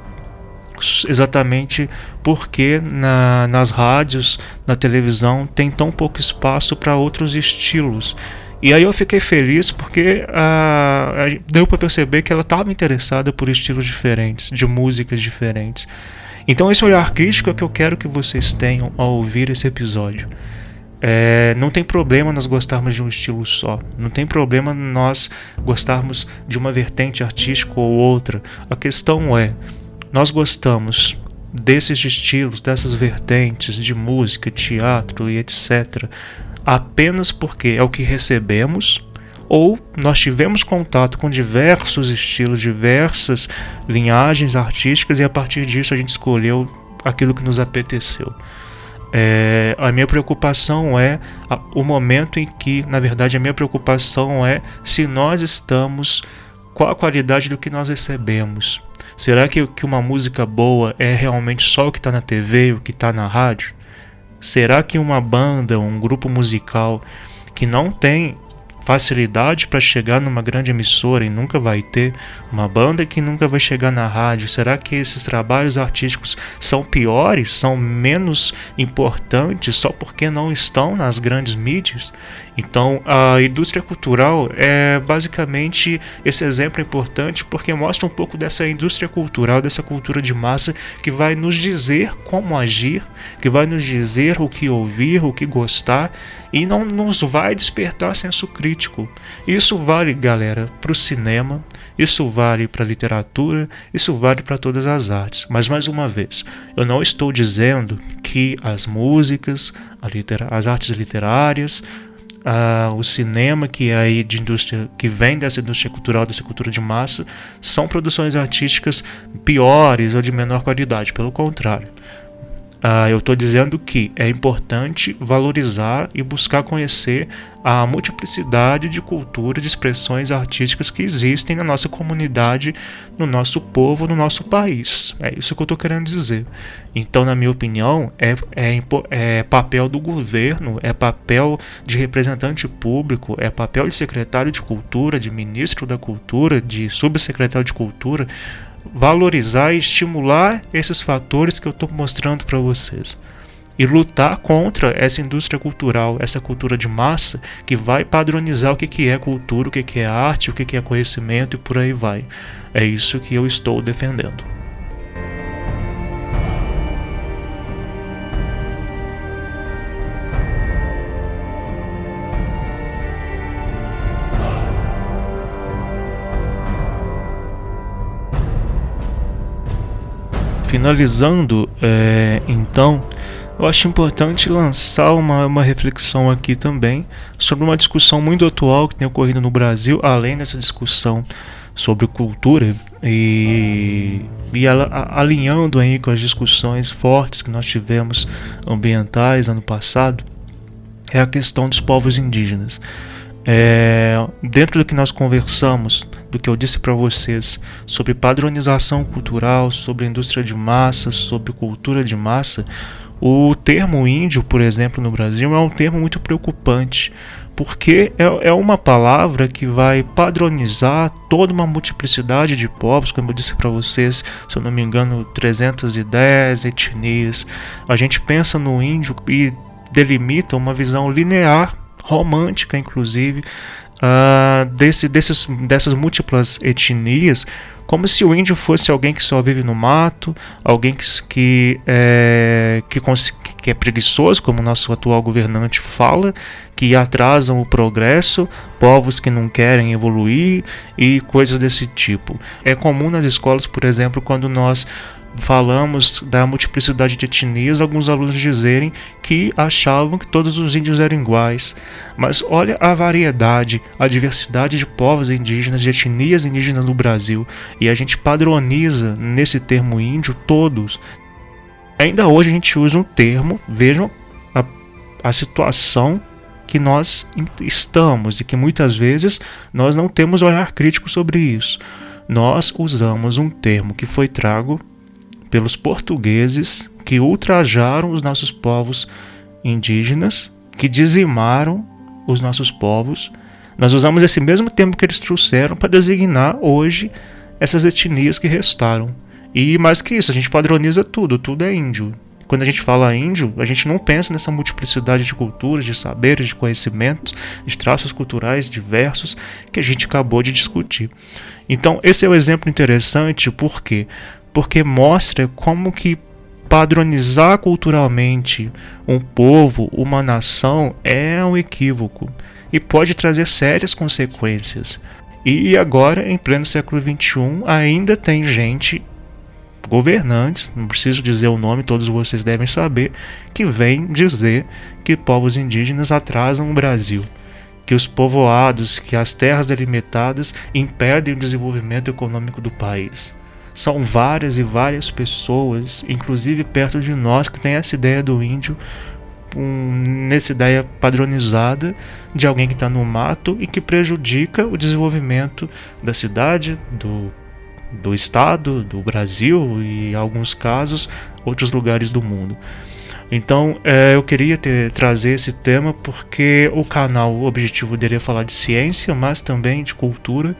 exatamente 1.07 1.89
porque 2.23 2.81
na, 2.83 3.47
nas 3.47 3.71
rádios, 3.71 4.39
na 4.65 4.75
televisão, 4.75 5.47
tem 5.47 5.69
tão 5.69 5.91
pouco 5.91 6.19
espaço 6.19 6.75
para 6.75 6.95
outros 6.95 7.35
estilos. 7.35 8.15
E 8.61 8.73
aí 8.73 8.83
eu 8.83 8.91
fiquei 8.91 9.19
feliz 9.19 9.71
porque 9.71 10.25
uh, 10.27 11.41
deu 11.47 11.65
para 11.65 11.77
perceber 11.77 12.21
que 12.21 12.33
ela 12.33 12.41
estava 12.41 12.69
interessada 12.69 13.31
por 13.31 13.47
estilos 13.47 13.85
diferentes, 13.85 14.49
de 14.49 14.65
músicas 14.65 15.21
diferentes. 15.21 15.87
Então 16.45 16.69
esse 16.69 16.83
olhar 16.83 17.13
crítico 17.13 17.49
é 17.49 17.53
que 17.53 17.63
eu 17.63 17.69
quero 17.69 17.95
que 17.95 18.07
vocês 18.07 18.51
tenham 18.51 18.91
ao 18.97 19.11
ouvir 19.11 19.49
esse 19.49 19.67
episódio. 19.67 20.27
É, 21.01 21.55
não 21.57 21.69
tem 21.69 21.83
problema 21.83 22.33
nós 22.33 22.45
gostarmos 22.45 22.93
de 22.93 23.01
um 23.01 23.07
estilo 23.07 23.45
só. 23.45 23.79
Não 23.97 24.09
tem 24.09 24.27
problema 24.27 24.73
nós 24.73 25.29
gostarmos 25.59 26.27
de 26.47 26.57
uma 26.57 26.71
vertente 26.71 27.23
artística 27.23 27.79
ou 27.79 27.91
outra. 27.91 28.41
A 28.69 28.75
questão 28.75 29.37
é, 29.37 29.53
nós 30.11 30.31
gostamos 30.31 31.17
desses 31.53 32.03
estilos, 32.03 32.61
dessas 32.61 32.93
vertentes 32.93 33.75
de 33.75 33.93
música, 33.93 34.51
teatro 34.51 35.29
e 35.29 35.37
etc. 35.37 36.05
apenas 36.65 37.31
porque 37.31 37.69
é 37.69 37.83
o 37.83 37.89
que 37.89 38.03
recebemos 38.03 39.03
ou 39.47 39.79
nós 39.97 40.19
tivemos 40.19 40.61
contato 40.61 41.17
com 41.17 41.27
diversos 41.27 42.11
estilos, 42.11 42.61
diversas 42.61 43.49
linhagens 43.87 44.55
artísticas 44.55 45.19
e 45.19 45.23
a 45.23 45.29
partir 45.29 45.65
disso 45.65 45.93
a 45.93 45.97
gente 45.97 46.09
escolheu 46.09 46.69
aquilo 47.03 47.33
que 47.33 47.43
nos 47.43 47.59
apeteceu. 47.59 48.31
É, 49.11 49.75
a 49.79 49.91
minha 49.91 50.05
preocupação 50.05 50.99
é 50.99 51.19
a, 51.49 51.59
o 51.73 51.83
momento 51.83 52.39
em 52.39 52.45
que, 52.45 52.85
na 52.85 52.99
verdade, 52.99 53.35
a 53.35 53.39
minha 53.39 53.53
preocupação 53.55 54.45
é 54.45 54.61
se 54.83 55.07
nós 55.07 55.41
estamos, 55.41 56.21
qual 56.75 56.91
a 56.91 56.95
qualidade 56.95 57.49
do 57.49 57.57
que 57.57 57.71
nós 57.71 57.89
recebemos. 57.89 58.79
Será 59.19 59.49
que, 59.49 59.67
que 59.67 59.83
uma 59.83 60.01
música 60.01 60.45
boa 60.45 60.95
é 60.97 61.13
realmente 61.13 61.61
só 61.61 61.89
o 61.89 61.91
que 61.91 61.99
está 61.99 62.09
na 62.09 62.21
TV, 62.21 62.71
o 62.71 62.79
que 62.79 62.91
está 62.91 63.11
na 63.11 63.27
rádio? 63.27 63.73
Será 64.39 64.81
que 64.81 64.97
uma 64.97 65.19
banda, 65.19 65.77
um 65.77 65.99
grupo 65.99 66.29
musical 66.29 67.01
que 67.53 67.65
não 67.65 67.91
tem 67.91 68.37
facilidade 68.85 69.67
para 69.67 69.81
chegar 69.81 70.21
numa 70.21 70.41
grande 70.41 70.71
emissora 70.71 71.25
e 71.25 71.29
nunca 71.29 71.59
vai 71.59 71.81
ter 71.81 72.13
uma 72.49 72.65
banda 72.65 73.05
que 73.05 73.19
nunca 73.19 73.45
vai 73.45 73.59
chegar 73.59 73.91
na 73.91 74.07
rádio? 74.07 74.47
Será 74.47 74.77
que 74.77 74.95
esses 74.95 75.21
trabalhos 75.21 75.77
artísticos 75.77 76.37
são 76.57 76.81
piores, 76.81 77.51
são 77.51 77.75
menos 77.75 78.53
importantes 78.77 79.75
só 79.75 79.89
porque 79.89 80.29
não 80.29 80.49
estão 80.49 80.95
nas 80.95 81.19
grandes 81.19 81.55
mídias? 81.55 82.13
Então, 82.59 83.01
a 83.05 83.41
indústria 83.41 83.81
cultural 83.81 84.49
é 84.53 84.99
basicamente 84.99 85.99
esse 86.25 86.43
exemplo 86.43 86.81
importante 86.81 87.45
porque 87.45 87.73
mostra 87.73 88.05
um 88.05 88.09
pouco 88.09 88.37
dessa 88.37 88.67
indústria 88.67 89.07
cultural, 89.07 89.61
dessa 89.61 89.81
cultura 89.81 90.21
de 90.21 90.33
massa 90.33 90.75
que 91.01 91.09
vai 91.09 91.35
nos 91.35 91.55
dizer 91.55 92.13
como 92.25 92.57
agir, 92.57 93.01
que 93.41 93.49
vai 93.49 93.65
nos 93.65 93.83
dizer 93.83 94.41
o 94.41 94.49
que 94.49 94.69
ouvir, 94.69 95.23
o 95.23 95.31
que 95.31 95.45
gostar 95.45 96.11
e 96.51 96.65
não 96.65 96.83
nos 96.83 97.21
vai 97.21 97.55
despertar 97.55 98.13
senso 98.13 98.45
crítico. 98.45 99.09
Isso 99.47 99.77
vale, 99.77 100.13
galera, 100.13 100.67
para 100.81 100.91
o 100.91 100.95
cinema, 100.95 101.63
isso 101.97 102.29
vale 102.29 102.67
para 102.67 102.83
a 102.83 102.87
literatura, 102.87 103.69
isso 103.93 104.15
vale 104.17 104.41
para 104.41 104.57
todas 104.57 104.85
as 104.85 105.09
artes. 105.09 105.45
Mas 105.49 105.69
mais 105.69 105.87
uma 105.87 106.07
vez, 106.07 106.43
eu 106.75 106.85
não 106.85 107.01
estou 107.01 107.31
dizendo 107.31 107.99
que 108.23 108.57
as 108.61 108.85
músicas, 108.85 109.73
as 110.49 110.67
artes 110.67 110.89
literárias, 110.89 111.83
uh, 112.39 112.93
o 112.95 113.03
cinema 113.03 113.67
que 113.67 113.89
é 113.89 113.95
aí 113.95 114.23
de 114.23 114.39
indústria 114.39 114.89
que 114.97 115.07
vem 115.07 115.37
dessa 115.37 115.59
indústria 115.59 115.91
cultural, 115.91 116.25
dessa 116.25 116.43
cultura 116.43 116.71
de 116.71 116.79
massa, 116.79 117.25
são 117.61 117.87
produções 117.87 118.35
artísticas 118.35 119.03
piores 119.43 120.15
ou 120.15 120.21
de 120.21 120.31
menor 120.31 120.63
qualidade. 120.63 121.13
Pelo 121.13 121.31
contrário, 121.31 121.87
Uh, 122.79 123.09
eu 123.09 123.17
estou 123.17 123.35
dizendo 123.35 123.77
que 123.77 124.09
é 124.15 124.29
importante 124.29 125.15
valorizar 125.19 126.07
e 126.15 126.23
buscar 126.23 126.63
conhecer 126.63 127.27
a 127.61 127.85
multiplicidade 127.85 128.87
de 128.87 129.01
culturas, 129.01 129.61
de 129.61 129.67
expressões 129.67 130.31
artísticas 130.31 130.89
que 130.89 131.03
existem 131.03 131.57
na 131.57 131.63
nossa 131.63 131.89
comunidade, 131.89 132.73
no 133.17 133.25
nosso 133.25 133.59
povo, 133.59 134.07
no 134.07 134.15
nosso 134.15 134.45
país. 134.45 135.13
É 135.19 135.37
isso 135.37 135.53
que 135.53 135.61
eu 135.61 135.65
estou 135.65 135.77
querendo 135.77 136.05
dizer. 136.05 136.45
Então, 136.95 137.25
na 137.25 137.35
minha 137.35 137.51
opinião, 137.51 138.13
é, 138.17 138.33
é, 138.55 138.81
é 139.11 139.43
papel 139.43 139.89
do 139.89 139.99
governo, 139.99 140.79
é 140.81 140.93
papel 140.93 141.59
de 141.85 141.97
representante 141.97 142.65
público, 142.65 143.35
é 143.39 143.49
papel 143.49 143.89
de 143.89 143.95
secretário 143.95 144.53
de 144.53 144.61
cultura, 144.61 145.19
de 145.19 145.29
ministro 145.29 145.85
da 145.85 145.97
cultura, 145.97 146.61
de 146.61 146.89
subsecretário 146.89 147.65
de 147.65 147.73
cultura 147.73 148.25
valorizar 148.93 149.73
e 149.73 149.77
estimular 149.77 150.61
esses 150.73 151.01
fatores 151.01 151.59
que 151.59 151.67
eu 151.67 151.71
estou 151.71 151.89
mostrando 151.91 152.45
para 152.45 152.59
vocês. 152.59 153.17
E 153.77 153.85
lutar 153.85 154.37
contra 154.37 154.89
essa 154.97 155.21
indústria 155.21 155.57
cultural, 155.57 156.17
essa 156.19 156.41
cultura 156.41 156.77
de 156.77 156.87
massa 156.87 157.41
que 157.65 157.77
vai 157.77 158.03
padronizar 158.03 158.73
o 158.73 158.75
que, 158.75 159.07
é 159.07 159.17
cultura, 159.17 159.69
o 159.69 159.71
que, 159.71 159.99
é 159.99 160.05
arte, 160.05 160.49
o 160.49 160.53
que 160.53 160.75
é 160.75 160.81
conhecimento 160.81 161.55
e 161.55 161.59
por 161.59 161.77
aí 161.77 161.93
vai. 161.93 162.25
É 162.73 162.83
isso 162.83 163.19
que 163.19 163.35
eu 163.35 163.47
estou 163.47 163.81
defendendo. 163.81 164.58
Finalizando, 180.69 181.67
é, 181.81 182.43
então, 182.47 183.03
eu 183.57 183.65
acho 183.65 183.87
importante 183.87 184.49
lançar 184.49 185.13
uma, 185.13 185.47
uma 185.47 185.63
reflexão 185.63 186.29
aqui 186.29 186.55
também 186.55 187.07
sobre 187.39 187.63
uma 187.63 187.75
discussão 187.75 188.21
muito 188.21 188.45
atual 188.45 188.87
que 188.87 188.93
tem 188.93 189.07
ocorrido 189.07 189.41
no 189.41 189.49
Brasil, 189.49 189.99
além 190.03 190.37
dessa 190.37 190.59
discussão 190.59 191.25
sobre 191.73 192.05
cultura 192.05 192.75
e, 193.01 194.21
e 194.53 194.67
alinhando 194.67 195.79
aí 195.79 195.97
com 195.97 196.11
as 196.11 196.19
discussões 196.19 196.91
fortes 196.91 197.41
que 197.41 197.49
nós 197.49 197.65
tivemos 197.65 198.27
ambientais 198.67 199.49
ano 199.49 199.63
passado, 199.63 200.23
é 201.11 201.19
a 201.19 201.25
questão 201.25 201.67
dos 201.67 201.79
povos 201.79 202.19
indígenas. 202.19 202.79
É, 203.43 204.23
dentro 204.43 204.77
do 204.77 204.85
que 204.85 204.93
nós 204.93 205.09
conversamos, 205.09 206.05
do 206.31 206.39
que 206.39 206.49
eu 206.49 206.55
disse 206.55 206.79
para 206.79 206.93
vocês 206.93 207.59
sobre 207.85 208.13
padronização 208.13 209.03
cultural, 209.03 209.71
sobre 209.71 210.05
indústria 210.05 210.43
de 210.43 210.53
massa, 210.53 211.11
sobre 211.11 211.53
cultura 211.53 212.03
de 212.03 212.15
massa, 212.15 212.65
o 213.21 213.53
termo 213.53 214.07
índio, 214.07 214.41
por 214.41 214.61
exemplo, 214.61 215.03
no 215.03 215.11
Brasil 215.11 215.53
é 215.53 215.59
um 215.59 215.69
termo 215.69 215.99
muito 215.99 216.19
preocupante, 216.21 217.11
porque 217.53 218.13
é, 218.17 218.47
é 218.47 218.53
uma 218.53 218.77
palavra 218.77 219.45
que 219.49 219.65
vai 219.65 220.03
padronizar 220.03 221.09
toda 221.29 221.51
uma 221.51 221.67
multiplicidade 221.67 222.55
de 222.55 222.69
povos, 222.69 223.11
como 223.11 223.31
eu 223.31 223.33
disse 223.33 223.53
para 223.55 223.69
vocês, 223.69 224.23
se 224.47 224.55
eu 224.55 224.61
não 224.61 224.71
me 224.71 224.81
engano, 224.81 225.25
310 225.35 226.63
etnias. 226.63 227.45
A 227.89 227.97
gente 227.97 228.21
pensa 228.21 228.57
no 228.57 228.81
índio 228.81 229.13
e 229.27 229.51
delimita 229.91 230.55
uma 230.55 230.73
visão 230.73 231.11
linear 231.11 231.75
romântica, 232.01 232.77
inclusive, 232.77 233.43
uh, 234.01 234.69
desse, 234.73 235.07
desses, 235.07 235.45
dessas 235.67 235.93
múltiplas 235.93 236.59
etnias, 236.61 237.45
como 237.89 238.07
se 238.07 238.23
o 238.23 238.35
índio 238.35 238.55
fosse 238.55 238.91
alguém 238.91 239.15
que 239.15 239.23
só 239.23 239.41
vive 239.41 239.63
no 239.63 239.73
mato, 239.73 240.35
alguém 240.63 240.93
que, 240.93 241.03
que, 241.27 241.81
é, 241.87 242.83
que, 242.87 243.01
que 243.63 243.71
é 243.71 243.73
preguiçoso, 243.73 244.43
como 244.43 244.59
o 244.59 244.61
nosso 244.61 244.93
atual 244.93 245.19
governante 245.23 245.79
fala, 245.79 246.31
que 246.75 246.95
atrasam 246.95 247.59
o 247.59 247.65
progresso, 247.65 248.47
povos 248.79 249.19
que 249.19 249.31
não 249.31 249.49
querem 249.49 249.91
evoluir 249.91 250.63
e 250.95 251.19
coisas 251.21 251.57
desse 251.57 251.87
tipo. 251.87 252.39
É 252.63 252.75
comum 252.75 253.09
nas 253.09 253.25
escolas, 253.25 253.65
por 253.65 253.83
exemplo, 253.83 254.21
quando 254.21 254.47
nós 254.47 254.85
falamos 255.37 256.21
da 256.25 256.45
multiplicidade 256.45 257.15
de 257.15 257.25
etnias, 257.25 257.81
alguns 257.81 258.09
alunos 258.09 258.35
dizerem 258.35 258.91
que 259.21 259.53
achavam 259.55 260.17
que 260.17 260.27
todos 260.27 260.57
os 260.57 260.75
índios 260.75 260.99
eram 260.99 261.19
iguais. 261.19 261.75
Mas 262.17 262.43
olha 262.43 262.77
a 262.79 262.93
variedade, 262.93 263.81
a 263.97 264.07
diversidade 264.07 264.77
de 264.77 264.85
povos 264.85 265.29
indígenas, 265.29 265.81
de 265.81 265.89
etnias 265.89 266.45
indígenas 266.45 266.83
no 266.83 266.93
Brasil, 266.93 267.47
e 267.79 267.87
a 267.89 267.95
gente 267.95 268.17
padroniza 268.17 269.15
nesse 269.15 269.59
termo 269.59 269.99
índio 269.99 270.33
todos. 270.33 270.99
Ainda 271.97 272.27
hoje 272.27 272.49
a 272.49 272.53
gente 272.53 272.79
usa 272.79 272.97
um 272.97 273.03
termo, 273.03 273.59
vejam 273.67 274.09
a, 274.53 274.63
a 275.23 275.33
situação 275.33 276.21
que 276.65 276.79
nós 276.79 277.27
estamos 277.61 278.39
e 278.39 278.43
que 278.43 278.55
muitas 278.55 278.95
vezes 278.95 279.41
nós 279.73 279.95
não 279.95 280.07
temos 280.07 280.41
olhar 280.41 280.71
crítico 280.71 281.09
sobre 281.09 281.39
isso. 281.39 281.79
Nós 282.27 282.71
usamos 282.77 283.39
um 283.39 283.49
termo 283.49 283.95
que 283.95 284.05
foi 284.05 284.27
trago 284.27 284.79
pelos 285.49 285.75
portugueses 285.75 286.89
que 287.05 287.19
ultrajaram 287.19 288.11
os 288.11 288.21
nossos 288.21 288.51
povos 288.51 289.07
indígenas, 289.63 290.51
que 290.77 290.87
dizimaram 290.87 291.85
os 292.27 292.39
nossos 292.39 292.69
povos. 292.71 293.31
Nós 293.77 293.93
usamos 293.93 294.21
esse 294.23 294.39
mesmo 294.39 294.69
termo 294.69 294.95
que 294.95 295.05
eles 295.05 295.19
trouxeram 295.19 295.75
para 295.75 295.89
designar 295.89 296.57
hoje 296.61 297.11
essas 297.59 297.85
etnias 297.85 298.37
que 298.37 298.47
restaram. 298.47 299.07
E 299.53 299.77
mais 299.77 300.01
que 300.01 300.15
isso, 300.15 300.31
a 300.31 300.33
gente 300.33 300.49
padroniza 300.49 301.03
tudo, 301.03 301.39
tudo 301.39 301.65
é 301.65 301.73
índio. 301.73 302.11
quando 302.47 302.63
a 302.63 302.65
gente 302.65 302.81
fala 302.81 303.15
índio, 303.15 303.53
a 303.57 303.65
gente 303.65 303.87
não 303.87 303.99
pensa 303.99 304.33
nessa 304.33 304.49
multiplicidade 304.49 305.23
de 305.23 305.35
culturas, 305.35 305.85
de 305.85 305.93
saberes, 305.93 306.47
de 306.47 306.55
conhecimentos, 306.55 307.31
de 307.63 307.77
traços 307.77 308.11
culturais 308.11 308.67
diversos 308.67 309.37
que 309.71 309.79
a 309.79 309.83
gente 309.83 310.07
acabou 310.07 310.41
de 310.41 310.51
discutir. 310.51 311.11
Então, 311.69 311.99
esse 312.01 312.25
é 312.25 312.29
um 312.29 312.33
exemplo 312.33 312.67
interessante, 312.67 313.51
por 313.51 313.83
quê? 313.83 314.07
Porque 314.59 314.83
mostra 314.83 315.47
como 315.55 315.89
que 315.89 316.19
padronizar 316.67 317.57
culturalmente 317.59 318.69
um 319.07 319.17
povo, 319.17 319.87
uma 319.89 320.21
nação, 320.21 320.93
é 321.01 321.41
um 321.45 321.55
equívoco 321.55 322.29
e 322.69 322.77
pode 322.77 323.13
trazer 323.13 323.47
sérias 323.47 323.93
consequências. 323.93 324.99
E 325.45 325.77
agora, 325.77 326.29
em 326.29 326.37
pleno 326.37 326.65
século 326.65 327.01
XXI, 327.01 327.63
ainda 327.65 328.17
tem 328.17 328.43
gente, 328.43 329.01
governantes, 329.87 330.69
não 330.75 330.89
preciso 330.89 331.23
dizer 331.23 331.47
o 331.47 331.57
nome, 331.57 331.81
todos 331.81 332.09
vocês 332.09 332.43
devem 332.43 332.67
saber, 332.67 333.13
que 333.53 333.63
vem 333.63 334.07
dizer 334.07 334.65
que 335.05 335.15
povos 335.15 335.55
indígenas 335.55 336.11
atrasam 336.11 336.69
o 336.69 336.73
Brasil, 336.73 337.23
que 337.85 337.95
os 337.95 338.05
povoados, 338.05 338.99
que 338.99 339.15
as 339.15 339.31
terras 339.31 339.67
delimitadas 339.67 340.53
impedem 340.75 341.33
o 341.33 341.39
desenvolvimento 341.39 342.11
econômico 342.11 342.59
do 342.59 342.69
país. 342.69 343.39
São 343.79 344.03
várias 344.03 344.57
e 344.57 344.61
várias 344.61 345.09
pessoas, 345.09 346.03
inclusive 346.09 346.65
perto 346.65 346.99
de 346.99 347.15
nós, 347.15 347.47
que 347.47 347.61
têm 347.61 347.75
essa 347.75 347.95
ideia 347.95 348.21
do 348.21 348.43
índio 348.43 348.75
um, 349.55 350.27
nessa 350.27 350.51
ideia 350.51 350.85
padronizada 350.99 351.95
de 352.35 352.45
alguém 352.45 352.67
que 352.67 352.73
está 352.73 352.89
no 352.89 353.05
mato 353.05 353.55
e 353.57 353.65
que 353.65 353.79
prejudica 353.79 354.67
o 354.67 354.77
desenvolvimento 354.77 355.69
da 356.03 356.13
cidade, 356.13 356.77
do, 356.91 357.31
do 357.89 358.13
estado, 358.13 358.83
do 358.83 358.99
Brasil 358.99 359.81
e, 359.81 360.11
em 360.11 360.13
alguns 360.13 360.53
casos, 360.53 361.07
outros 361.45 361.71
lugares 361.71 362.09
do 362.09 362.21
mundo. 362.21 362.57
Então, 363.31 363.79
é, 363.85 364.13
eu 364.13 364.23
queria 364.23 364.57
ter, 364.57 364.91
trazer 364.91 365.35
esse 365.35 365.53
tema 365.53 365.93
porque 365.93 366.69
o 366.73 366.83
canal, 366.83 367.31
o 367.31 367.45
objetivo 367.45 367.95
dele 367.95 368.15
é 368.15 368.19
falar 368.19 368.43
de 368.43 368.51
ciência, 368.51 369.15
mas 369.15 369.39
também 369.39 369.85
de 369.85 369.95
cultura 369.95 370.53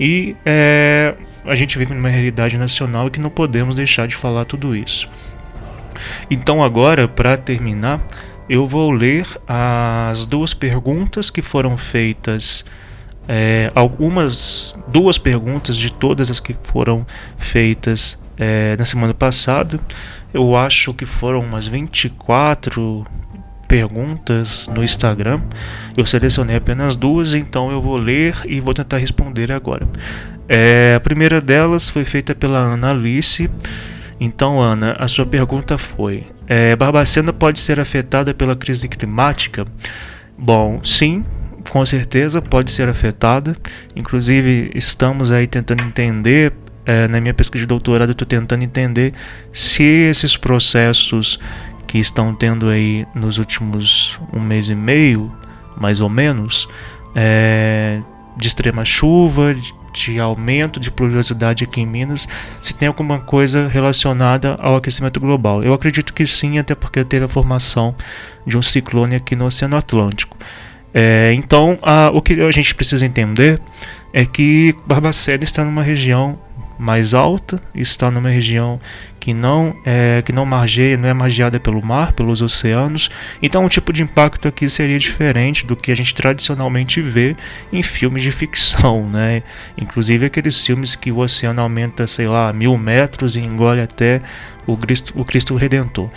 e 0.00 0.34
é, 0.46 1.14
a 1.44 1.54
gente 1.54 1.76
vive 1.76 1.92
numa 1.92 2.08
realidade 2.08 2.56
nacional 2.56 3.08
e 3.08 3.10
que 3.10 3.20
não 3.20 3.28
podemos 3.28 3.74
deixar 3.74 4.08
de 4.08 4.16
falar 4.16 4.46
tudo 4.46 4.74
isso. 4.74 5.06
Então, 6.30 6.62
agora, 6.62 7.06
para 7.06 7.36
terminar, 7.36 8.00
eu 8.48 8.66
vou 8.66 8.90
ler 8.90 9.26
as 9.46 10.24
duas 10.24 10.54
perguntas 10.54 11.28
que 11.30 11.42
foram 11.42 11.76
feitas. 11.76 12.64
É, 13.28 13.70
algumas 13.74 14.74
duas 14.88 15.18
perguntas 15.18 15.76
de 15.76 15.92
todas 15.92 16.30
as 16.30 16.40
que 16.40 16.54
foram 16.54 17.06
feitas 17.36 18.18
é, 18.38 18.76
na 18.78 18.86
semana 18.86 19.12
passada. 19.12 19.78
Eu 20.32 20.56
acho 20.56 20.94
que 20.94 21.04
foram 21.04 21.40
umas 21.40 21.66
24 21.66 23.04
perguntas 23.70 24.68
no 24.74 24.82
Instagram. 24.82 25.40
Eu 25.96 26.04
selecionei 26.04 26.56
apenas 26.56 26.96
duas, 26.96 27.34
então 27.34 27.70
eu 27.70 27.80
vou 27.80 27.96
ler 27.96 28.34
e 28.48 28.58
vou 28.58 28.74
tentar 28.74 28.98
responder 28.98 29.52
agora. 29.52 29.86
É, 30.48 30.94
a 30.96 31.00
primeira 31.00 31.40
delas 31.40 31.88
foi 31.88 32.04
feita 32.04 32.34
pela 32.34 32.58
Ana 32.58 32.90
Alice. 32.90 33.48
Então, 34.18 34.60
Ana, 34.60 34.96
a 34.98 35.06
sua 35.06 35.24
pergunta 35.24 35.78
foi: 35.78 36.26
é, 36.48 36.74
Barbacena 36.74 37.32
pode 37.32 37.60
ser 37.60 37.78
afetada 37.78 38.34
pela 38.34 38.56
crise 38.56 38.88
climática? 38.88 39.64
Bom, 40.36 40.80
sim, 40.82 41.24
com 41.70 41.86
certeza 41.86 42.42
pode 42.42 42.72
ser 42.72 42.88
afetada. 42.88 43.56
Inclusive, 43.94 44.72
estamos 44.74 45.30
aí 45.30 45.46
tentando 45.46 45.84
entender. 45.84 46.52
É, 46.84 47.06
na 47.06 47.20
minha 47.20 47.34
pesquisa 47.34 47.62
de 47.62 47.68
doutorado, 47.68 48.10
estou 48.10 48.26
tentando 48.26 48.64
entender 48.64 49.12
se 49.52 49.84
esses 49.84 50.36
processos 50.36 51.38
que 51.90 51.98
estão 51.98 52.32
tendo 52.32 52.68
aí 52.68 53.04
nos 53.12 53.38
últimos 53.38 54.16
um 54.32 54.38
mês 54.38 54.68
e 54.68 54.76
meio, 54.76 55.28
mais 55.76 56.00
ou 56.00 56.08
menos, 56.08 56.68
é, 57.16 58.00
de 58.36 58.46
extrema 58.46 58.84
chuva, 58.84 59.56
de 59.92 60.20
aumento 60.20 60.78
de 60.78 60.88
pluviosidade 60.88 61.64
aqui 61.64 61.80
em 61.80 61.86
Minas, 61.86 62.28
se 62.62 62.72
tem 62.74 62.86
alguma 62.86 63.18
coisa 63.18 63.66
relacionada 63.66 64.54
ao 64.60 64.76
aquecimento 64.76 65.18
global. 65.18 65.64
Eu 65.64 65.74
acredito 65.74 66.14
que 66.14 66.24
sim, 66.28 66.60
até 66.60 66.76
porque 66.76 67.02
teve 67.02 67.24
a 67.24 67.28
formação 67.28 67.92
de 68.46 68.56
um 68.56 68.62
ciclone 68.62 69.16
aqui 69.16 69.34
no 69.34 69.46
Oceano 69.46 69.76
Atlântico. 69.76 70.36
É, 70.94 71.32
então, 71.32 71.76
a, 71.82 72.08
o 72.14 72.22
que 72.22 72.40
a 72.40 72.52
gente 72.52 72.72
precisa 72.72 73.04
entender 73.04 73.60
é 74.12 74.24
que 74.24 74.76
Barbacena 74.86 75.42
está 75.42 75.64
numa 75.64 75.82
região 75.82 76.38
mais 76.78 77.14
alta, 77.14 77.60
está 77.74 78.12
numa 78.12 78.30
região 78.30 78.78
que 79.20 79.34
não 79.34 79.76
é 79.84 80.22
que 80.24 80.32
não 80.32 80.46
margeia, 80.46 80.96
não 80.96 81.08
é 81.08 81.12
margeada 81.12 81.60
pelo 81.60 81.84
mar, 81.84 82.12
pelos 82.14 82.40
oceanos. 82.40 83.10
Então, 83.42 83.64
o 83.64 83.68
tipo 83.68 83.92
de 83.92 84.02
impacto 84.02 84.48
aqui 84.48 84.68
seria 84.68 84.98
diferente 84.98 85.66
do 85.66 85.76
que 85.76 85.92
a 85.92 85.94
gente 85.94 86.14
tradicionalmente 86.14 87.02
vê 87.02 87.36
em 87.70 87.82
filmes 87.82 88.22
de 88.22 88.32
ficção, 88.32 89.06
né? 89.12 89.42
Inclusive 89.80 90.24
aqueles 90.26 90.64
filmes 90.64 90.96
que 90.96 91.12
o 91.12 91.18
oceano 91.18 91.60
aumenta, 91.60 92.06
sei 92.06 92.26
lá, 92.26 92.52
mil 92.52 92.76
metros 92.78 93.36
e 93.36 93.40
engole 93.40 93.82
até 93.82 94.22
o 94.66 94.76
Cristo, 94.76 95.12
o 95.14 95.24
Cristo 95.24 95.54
Redentor. 95.54 96.08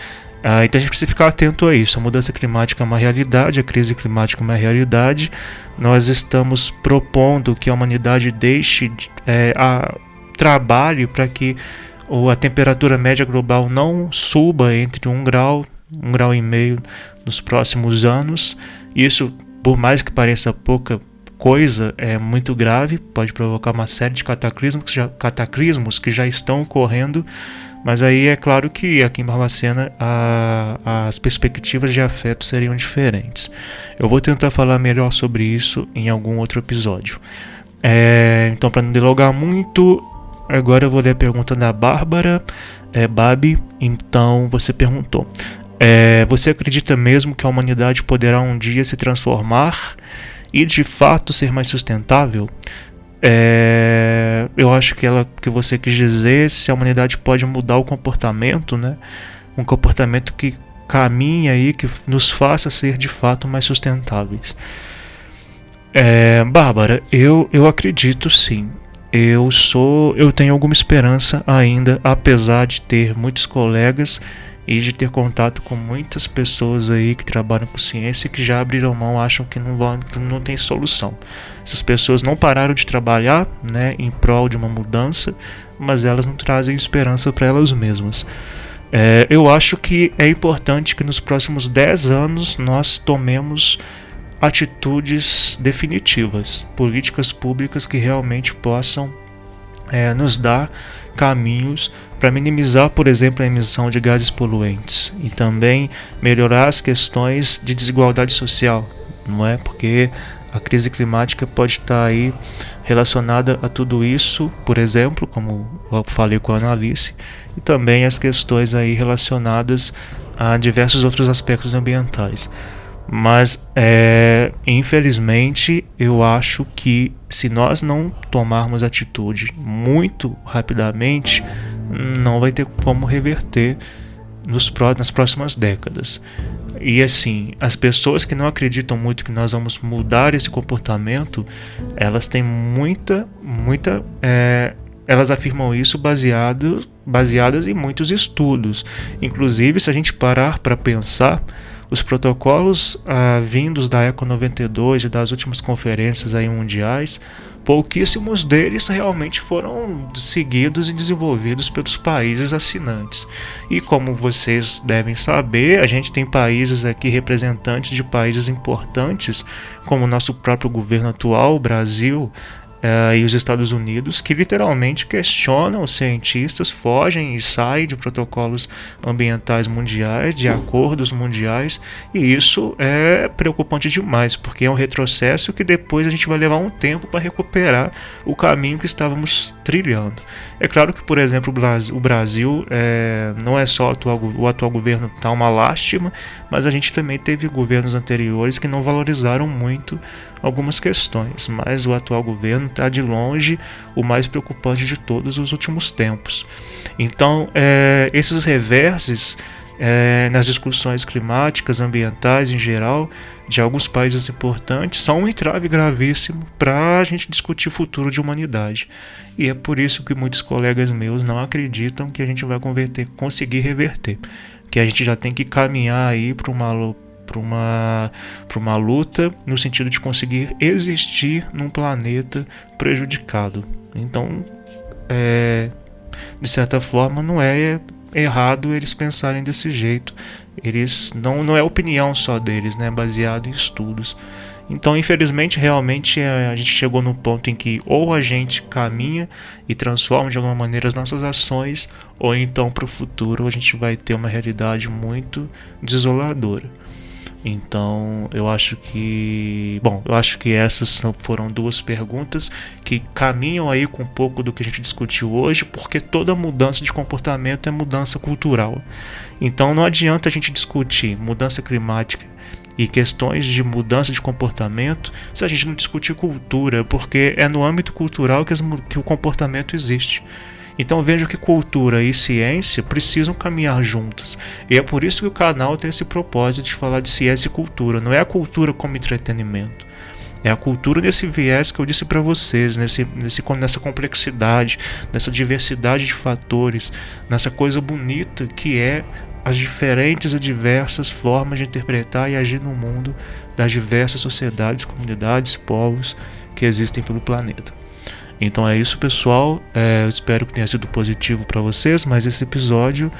Ah, 0.46 0.66
então 0.66 0.78
a 0.78 0.82
gente 0.82 0.89
precisa 0.89 1.08
ficar 1.08 1.28
atento 1.28 1.68
a 1.68 1.76
isso. 1.76 1.98
A 1.98 2.02
mudança 2.02 2.34
climática 2.34 2.84
é 2.84 2.86
uma 2.86 2.98
realidade, 2.98 3.60
a 3.60 3.63
crise 3.63 3.96
climática 3.96 4.42
é 4.42 4.44
uma 4.44 4.56
realidade. 4.56 5.32
Nós 5.78 6.10
estamos 6.10 6.70
propondo 6.70 7.56
que 7.56 7.70
a 7.70 7.74
humanidade 7.74 8.30
deixe 8.30 8.92
é, 9.26 9.54
a 9.56 9.96
trabalhe 10.38 11.08
para 11.08 11.28
que 11.28 11.56
a 12.30 12.36
temperatura 12.36 12.97
média 12.97 13.26
global 13.26 13.69
não 13.69 14.12
suba 14.12 14.73
entre 14.76 15.10
um 15.10 15.23
grau, 15.23 15.65
um 16.04 16.12
grau 16.12 16.34
e 16.34 16.41
meio 16.41 16.78
nos 17.26 17.41
próximos 17.41 18.06
anos. 18.06 18.58
Isso, 18.95 19.34
por 19.63 19.78
mais 19.78 20.02
que 20.02 20.12
pareça 20.12 20.54
pouca 20.54 20.99
coisa, 21.38 21.93
é 21.97 22.17
muito 22.17 22.54
grave, 22.56 22.97
pode 22.97 23.34
provocar 23.34 23.71
uma 23.71 23.88
série 23.88 24.13
de 24.13 24.23
cataclismos 24.23 24.86
que 24.86 24.93
já, 24.93 25.08
cataclismos 25.08 25.99
que 25.99 26.12
já 26.12 26.28
estão 26.28 26.62
ocorrendo. 26.62 27.26
Mas 27.84 28.02
aí 28.02 28.28
é 28.28 28.36
claro 28.36 28.69
que 28.69 29.04
aqui 29.04 29.21
em 29.21 29.26
Barbacena 29.26 29.91
a, 29.99 31.08
as 31.08 31.19
perspectivas 31.19 31.91
de 31.91 31.99
afeto 31.99 32.45
seriam 32.45 32.76
diferentes. 32.76 33.52
Eu 33.99 34.08
vou 34.08 34.21
tentar 34.21 34.52
falar 34.52 34.80
melhor 34.80 35.12
sobre 35.12 35.43
isso 35.43 35.86
em 35.93 36.08
algum 36.08 36.38
outro 36.38 36.60
episódio. 36.60 37.19
É, 37.82 38.49
então, 38.54 38.71
para 38.71 38.82
não 38.82 38.93
delongar 38.93 39.34
muito, 39.34 40.02
Agora 40.48 40.86
eu 40.86 40.92
vou 40.92 41.02
ler 41.02 41.12
a 41.12 41.16
pergunta 41.16 41.56
da 41.56 41.72
Bárbara 41.72 42.44
é, 42.92 43.08
Babi. 43.08 43.58
Então 43.80 44.48
você 44.50 44.74
perguntou: 44.74 45.28
é, 45.80 46.26
Você 46.26 46.52
acredita 46.52 46.96
mesmo 46.96 47.36
que 47.36 47.46
a 47.46 47.50
humanidade 47.50 48.04
poderá 48.04 48.40
um 48.42 48.58
dia 48.58 48.84
se 48.84 48.96
transformar 48.96 49.96
e 50.52 50.66
de 50.66 50.84
fato 50.84 51.34
ser 51.34 51.52
mais 51.52 51.68
sustentável? 51.68 52.50
É, 53.22 54.50
eu 54.58 54.74
acho 54.74 54.96
que 54.96 55.06
ela 55.06 55.26
que 55.42 55.50
você 55.50 55.78
quis 55.78 55.96
dizer 55.96 56.50
se 56.50 56.70
a 56.70 56.74
humanidade 56.74 57.18
pode 57.18 57.46
mudar 57.46 57.78
o 57.78 57.86
comportamento, 57.86 58.78
né? 58.78 58.98
Um 59.58 59.64
comportamento 59.64 60.34
que 60.34 60.54
caminha 60.88 61.54
aí, 61.54 61.74
que 61.74 61.90
nos 62.06 62.30
faça 62.30 62.70
ser 62.70 62.98
de 62.98 63.08
fato 63.08 63.48
mais 63.48 63.64
sustentáveis. 63.64 64.58
É, 65.94 66.44
Bárbara, 66.44 67.02
eu, 67.12 67.50
eu 67.54 67.68
acredito 67.68 68.30
sim 68.30 68.70
eu 69.15 69.52
sou, 69.52 70.17
eu 70.17 70.32
tenho 70.32 70.52
alguma 70.52 70.73
esperança 70.73 71.43
ainda, 71.45 72.02
apesar 72.04 72.65
de 72.65 72.82
ter 72.82 73.15
muitos 73.15 73.45
colegas 73.45 74.19
e 74.65 74.80
de 74.80 74.91
ter 74.91 75.12
contato 75.12 75.62
com 75.62 75.76
muitas 75.76 76.26
pessoas 76.26 76.89
aí 76.89 77.13
que 77.13 77.23
trabalham 77.23 77.67
com 77.67 77.78
ciência 77.78 78.28
que 78.28 78.41
já 78.43 78.60
abriram 78.60 78.95
mão, 78.95 79.21
acham 79.21 79.45
que 79.45 79.60
não 79.60 79.78
vão, 79.78 79.99
que 79.99 80.17
não 80.17 80.41
tem 80.41 80.58
solução. 80.58 81.13
Essas 81.63 81.84
pessoas 81.84 82.23
não 82.23 82.36
pararam 82.36 82.73
de 82.73 82.88
trabalhar, 82.88 83.45
né, 83.62 83.91
em 83.99 84.10
prol 84.10 84.49
de 84.49 84.58
uma 84.58 84.67
mudança, 84.67 85.36
mas 85.78 86.06
elas 86.06 86.26
não 86.26 86.34
trazem 86.34 86.76
esperança 86.76 87.32
para 87.32 87.45
elas 87.45 87.71
mesmas. 87.71 88.26
É, 88.91 89.28
eu 89.30 89.47
acho 89.47 89.78
que 89.78 90.12
é 90.17 90.28
importante 90.28 90.95
que 90.95 91.04
nos 91.04 91.19
próximos 91.19 91.67
10 91.67 92.10
anos 92.10 92.58
nós 92.58 92.97
tomemos 92.97 93.78
atitudes 94.44 95.58
definitivas, 95.62 96.68
políticas 96.76 97.32
públicas 97.32 97.88
que 97.88 97.98
realmente 97.98 98.54
possam 98.54 99.10
é, 99.90 100.14
nos 100.14 100.36
dar 100.36 100.70
caminhos 101.16 101.90
para 102.20 102.30
minimizar, 102.30 102.90
por 102.90 103.08
exemplo, 103.08 103.42
a 103.42 103.48
emissão 103.48 103.90
de 103.90 104.02
gases 104.02 104.30
poluentes 104.30 105.14
e 105.24 105.30
também 105.30 105.90
melhorar 106.22 106.68
as 106.68 106.82
questões 106.82 107.58
de 107.64 107.74
desigualdade 107.74 108.34
social, 108.34 108.86
não 109.26 109.48
é? 109.48 109.56
Porque 109.56 110.10
a 110.52 110.60
crise 110.60 110.90
climática 110.90 111.48
pode 111.48 111.80
estar 111.80 112.06
aí 112.06 112.34
relacionada 112.84 113.58
a 113.62 113.70
tudo 113.70 114.04
isso, 114.04 114.52
por 114.66 114.78
exemplo, 114.78 115.26
como 115.26 115.66
eu 115.90 116.04
falei 116.04 116.38
com 116.38 116.52
a 116.52 116.58
Analice, 116.58 117.16
e 117.56 117.62
também 117.62 118.04
as 118.04 118.20
questões 118.20 118.76
aí 118.76 118.94
relacionadas 118.94 119.94
a 120.38 120.58
diversos 120.58 121.06
outros 121.06 121.30
aspectos 121.30 121.74
ambientais. 121.74 122.50
Mas, 123.16 123.64
é, 123.76 124.51
infelizmente, 124.66 125.86
eu 125.99 126.24
acho 126.24 126.66
que 126.76 127.11
se 127.30 127.47
nós 127.47 127.84
não 127.84 128.09
tomarmos 128.09 128.82
atitude 128.82 129.49
muito 129.55 130.36
rapidamente, 130.43 131.43
não 131.91 132.39
vai 132.39 132.51
ter 132.51 132.66
como 132.66 133.05
reverter 133.05 133.78
nos, 134.47 134.74
nas 134.97 135.11
próximas 135.11 135.53
décadas. 135.53 136.20
E 136.82 137.03
assim, 137.03 137.53
as 137.61 137.76
pessoas 137.76 138.26
que 138.26 138.34
não 138.34 138.47
acreditam 138.47 138.97
muito 138.97 139.24
que 139.24 139.32
nós 139.32 139.51
vamos 139.51 139.78
mudar 139.78 140.34
esse 140.34 140.49
comportamento, 140.49 141.45
elas 141.95 142.28
têm 142.28 142.41
muita, 142.41 143.28
muita. 143.43 144.03
É, 144.24 144.74
elas 145.05 145.30
afirmam 145.30 145.76
isso 145.76 145.99
baseado, 145.99 146.82
baseadas 147.05 147.68
em 147.68 147.76
muitos 147.76 148.09
estudos. 148.09 148.84
Inclusive, 149.22 149.80
se 149.80 149.91
a 149.91 149.93
gente 149.93 150.11
parar 150.11 150.57
para 150.57 150.76
pensar, 150.76 151.43
os 151.94 152.02
protocolos 152.02 152.98
ah, 153.06 153.39
vindos 153.39 153.88
da 153.88 154.02
Eco 154.02 154.26
92 154.26 155.04
e 155.04 155.10
das 155.10 155.30
últimas 155.30 155.62
conferências 155.62 156.34
aí 156.34 156.50
mundiais 156.50 157.22
pouquíssimos 157.64 158.44
deles 158.44 158.88
realmente 158.88 159.39
foram 159.41 160.10
seguidos 160.14 160.89
e 160.89 160.94
desenvolvidos 160.94 161.70
pelos 161.70 161.96
países 161.96 162.54
assinantes. 162.54 163.28
E 163.70 163.80
como 163.80 164.14
vocês 164.14 164.82
devem 164.84 165.16
saber, 165.16 165.80
a 165.80 165.88
gente 165.88 166.12
tem 166.12 166.26
países 166.26 166.86
aqui 166.86 167.10
representantes 167.10 167.91
de 167.91 168.04
países 168.04 168.50
importantes, 168.50 169.46
como 169.86 170.06
o 170.06 170.08
nosso 170.08 170.34
próprio 170.34 170.70
governo 170.70 171.10
atual, 171.10 171.56
o 171.56 171.60
Brasil, 171.60 172.32
uh, 172.84 173.16
e 173.16 173.24
os 173.24 173.34
Estados 173.34 173.72
Unidos 173.72 174.20
que 174.20 174.34
literalmente 174.34 175.08
questionam 175.08 175.82
os 175.84 175.96
cientistas, 175.96 176.70
fogem 176.70 177.36
e 177.36 177.42
saem 177.42 177.88
de 177.88 177.96
protocolos 177.96 178.68
ambientais 179.06 179.66
mundiais, 179.68 180.36
de 180.36 180.50
acordos 180.50 181.12
mundiais, 181.12 181.80
e 182.14 182.34
isso 182.34 182.76
é 182.78 183.30
preocupante 183.30 183.90
demais, 183.90 184.36
porque 184.36 184.66
é 184.66 184.70
um 184.70 184.74
retrocesso 184.74 185.54
que 185.54 185.64
depois 185.64 186.06
a 186.06 186.10
gente 186.10 186.28
vai 186.28 186.38
levar 186.38 186.58
um 186.58 186.70
tempo 186.70 187.08
para 187.08 187.20
recuperar 187.20 187.92
o 188.26 188.36
caminho 188.36 188.78
que 188.78 188.86
estávamos 188.86 189.54
trilhando. 189.64 190.22
É 190.60 190.68
claro 190.68 190.94
que, 190.94 191.04
por 191.04 191.18
exemplo, 191.18 191.54
o 191.92 192.00
Brasil 192.00 192.66
é, 192.70 193.34
não 193.42 193.58
é 193.58 193.66
só 193.66 193.88
o 193.88 193.92
atual, 193.92 194.20
o 194.36 194.48
atual 194.48 194.72
governo 194.72 195.12
está 195.16 195.32
uma 195.32 195.50
lástima, 195.50 196.12
mas 196.50 196.66
a 196.66 196.72
gente 196.72 196.92
também 196.92 197.18
teve 197.18 197.48
governos 197.48 197.96
anteriores 197.96 198.58
que 198.58 198.68
não 198.68 198.84
valorizaram 198.84 199.48
muito 199.48 200.00
algumas 200.44 200.80
questões, 200.80 201.48
mas 201.48 201.86
o 201.86 201.94
atual 201.94 202.22
governo 202.22 202.68
está 202.68 202.89
de 202.89 203.02
longe 203.02 203.58
o 203.96 204.04
mais 204.04 204.28
preocupante 204.28 204.86
de 204.86 204.98
todos 204.98 205.38
os 205.38 205.54
últimos 205.54 205.89
tempos. 205.89 206.46
Então, 207.00 207.50
é, 207.56 208.10
esses 208.14 208.44
reverses 208.44 209.38
é, 209.80 210.30
nas 210.32 210.46
discussões 210.46 211.06
climáticas, 211.06 211.82
ambientais 211.82 212.52
em 212.52 212.60
geral, 212.60 213.10
de 213.48 213.62
alguns 213.62 213.88
países 213.88 214.30
importantes, 214.30 215.02
são 215.02 215.22
um 215.22 215.28
entrave 215.28 215.68
gravíssimo 215.68 216.46
para 216.60 217.00
a 217.00 217.04
gente 217.04 217.30
discutir 217.30 217.70
o 217.70 217.72
futuro 217.72 218.12
de 218.12 218.20
humanidade. 218.20 218.88
E 219.38 219.50
é 219.50 219.54
por 219.54 219.80
isso 219.80 220.04
que 220.04 220.14
muitos 220.14 220.41
colegas 220.41 220.91
meus 220.91 221.24
não 221.24 221.39
acreditam 221.39 222.10
que 222.10 222.22
a 222.22 222.26
gente 222.26 222.46
vai 222.46 222.60
converter, 222.60 223.08
conseguir 223.16 223.62
reverter. 223.62 224.18
Que 224.70 224.80
a 224.80 224.86
gente 224.86 225.04
já 225.04 225.16
tem 225.16 225.32
que 225.32 225.46
caminhar 225.46 226.10
aí 226.10 226.34
para 226.34 226.52
uma 226.52 226.96
para 227.34 227.40
uma, 227.40 228.12
uma 228.56 228.76
luta 228.76 229.32
no 229.46 229.58
sentido 229.58 229.90
de 229.90 230.00
conseguir 230.00 230.56
existir 230.60 231.48
num 231.52 231.70
planeta 231.70 232.46
prejudicado. 232.78 233.66
Então, 233.96 234.46
é, 235.10 235.70
de 236.40 236.50
certa 236.50 236.80
forma, 236.80 237.24
não 237.24 237.42
é 237.42 237.80
errado 238.14 238.74
eles 238.74 238.94
pensarem 238.94 239.44
desse 239.44 239.72
jeito. 239.72 240.14
Eles 240.64 241.12
não, 241.16 241.44
não 241.44 241.58
é 241.58 241.64
opinião 241.64 242.14
só 242.14 242.38
deles, 242.38 242.76
né? 242.76 242.92
Baseado 242.92 243.48
em 243.48 243.52
estudos. 243.52 244.16
Então, 244.70 244.96
infelizmente, 244.96 245.60
realmente 245.60 246.20
é, 246.20 246.48
a 246.48 246.56
gente 246.56 246.72
chegou 246.72 247.02
no 247.02 247.14
ponto 247.14 247.50
em 247.50 247.56
que 247.56 247.82
ou 247.86 248.14
a 248.14 248.22
gente 248.22 248.62
caminha 248.62 249.28
e 249.68 249.76
transforma 249.76 250.30
de 250.30 250.38
alguma 250.38 250.56
maneira 250.56 250.88
as 250.88 250.94
nossas 250.94 251.22
ações, 251.22 251.90
ou 252.18 252.34
então 252.34 252.72
para 252.72 252.86
o 252.86 252.88
futuro 252.88 253.46
a 253.46 253.52
gente 253.52 253.76
vai 253.76 253.98
ter 253.98 254.14
uma 254.14 254.30
realidade 254.30 254.88
muito 254.88 255.50
desoladora. 255.82 256.70
Então, 257.46 258.30
eu 258.34 258.48
acho 258.50 258.78
que, 258.78 259.80
bom, 259.84 260.02
eu 260.06 260.16
acho 260.16 260.38
que 260.39 260.54
essas 260.54 261.02
foram 261.18 261.50
duas 261.50 261.82
perguntas 261.82 262.50
que 262.86 263.00
caminham 263.14 263.70
aí 263.70 263.86
com 263.86 264.04
um 264.04 264.08
pouco 264.08 264.41
do 264.41 264.54
que 264.54 264.64
a 264.64 264.66
gente 264.66 264.82
discutiu 264.82 265.34
hoje, 265.34 265.66
porque 265.66 266.00
toda 266.00 266.34
mudança 266.34 266.84
de 266.84 266.94
comportamento 266.94 267.68
é 267.68 267.72
mudança 267.72 268.18
cultural. 268.18 268.82
Então, 269.41 269.76
não 269.76 269.84
adianta 269.84 270.30
a 270.30 270.32
gente 270.32 270.52
discutir 270.52 271.18
mudança 271.18 271.62
climática 271.62 272.26
e 272.78 272.88
questões 272.88 273.46
de 273.46 273.62
mudança 273.62 274.12
de 274.12 274.22
comportamento 274.22 275.12
se 275.34 275.44
a 275.44 275.48
gente 275.48 275.68
não 275.68 275.76
discutir 275.76 276.16
cultura, 276.16 276.84
porque 276.84 277.34
é 277.38 277.48
no 277.50 277.64
âmbito 277.64 277.91
cultural 277.91 278.46
que, 278.46 278.54
as, 278.54 278.62
que 278.89 278.98
o 278.98 279.04
comportamento 279.04 279.76
existe. 279.76 280.24
Então 280.78 281.01
vejo 281.01 281.28
que 281.28 281.38
cultura 281.38 282.03
e 282.03 282.13
ciência 282.13 282.82
precisam 282.82 283.34
caminhar 283.34 283.84
juntas. 283.84 284.38
E 284.69 284.78
é 284.78 284.82
por 284.82 285.03
isso 285.03 285.21
que 285.21 285.28
o 285.28 285.32
canal 285.32 285.78
tem 285.78 285.89
esse 285.89 286.05
propósito 286.05 286.65
de 286.65 286.74
falar 286.74 286.99
de 286.99 287.09
ciência 287.09 287.47
e 287.47 287.51
cultura. 287.51 287.99
Não 287.99 288.13
é 288.13 288.19
a 288.19 288.26
cultura 288.26 288.74
como 288.74 288.97
entretenimento. 288.97 289.86
É 290.43 290.51
a 290.51 290.57
cultura 290.57 290.99
nesse 290.99 291.26
viés 291.26 291.71
que 291.71 291.80
eu 291.80 291.86
disse 291.86 292.03
para 292.03 292.19
vocês, 292.19 292.76
nesse, 292.76 293.07
nesse, 293.15 293.41
nessa 293.57 293.80
complexidade, 293.80 294.78
nessa 295.13 295.32
diversidade 295.32 296.05
de 296.05 296.13
fatores, 296.13 296.91
nessa 297.30 297.49
coisa 297.49 297.80
bonita 297.80 298.45
que 298.45 298.78
é 298.78 299.05
as 299.45 299.55
diferentes 299.57 300.34
e 300.34 300.39
diversas 300.39 301.09
formas 301.09 301.59
de 301.59 301.65
interpretar 301.65 302.30
e 302.30 302.36
agir 302.36 302.61
no 302.61 302.74
mundo 302.74 303.15
das 303.55 303.71
diversas 303.71 304.19
sociedades, 304.19 304.86
comunidades, 304.86 305.55
povos 305.55 306.15
que 306.55 306.65
existem 306.65 307.03
pelo 307.03 307.21
planeta. 307.21 307.83
Então 308.40 308.68
é 308.68 308.78
isso, 308.78 308.98
pessoal. 308.98 309.62
É, 309.74 310.04
eu 310.04 310.10
espero 310.10 310.46
que 310.46 310.54
tenha 310.54 310.68
sido 310.68 310.88
positivo 310.88 311.46
para 311.46 311.62
vocês 311.62 312.06
mais 312.06 312.26
esse 312.26 312.44
episódio 312.44 313.12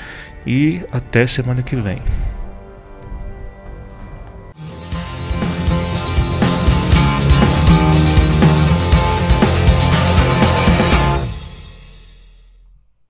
e 0.45 0.82
até 0.91 1.26
semana 1.26 1.64
que 1.64 1.76
vem. 1.76 2.01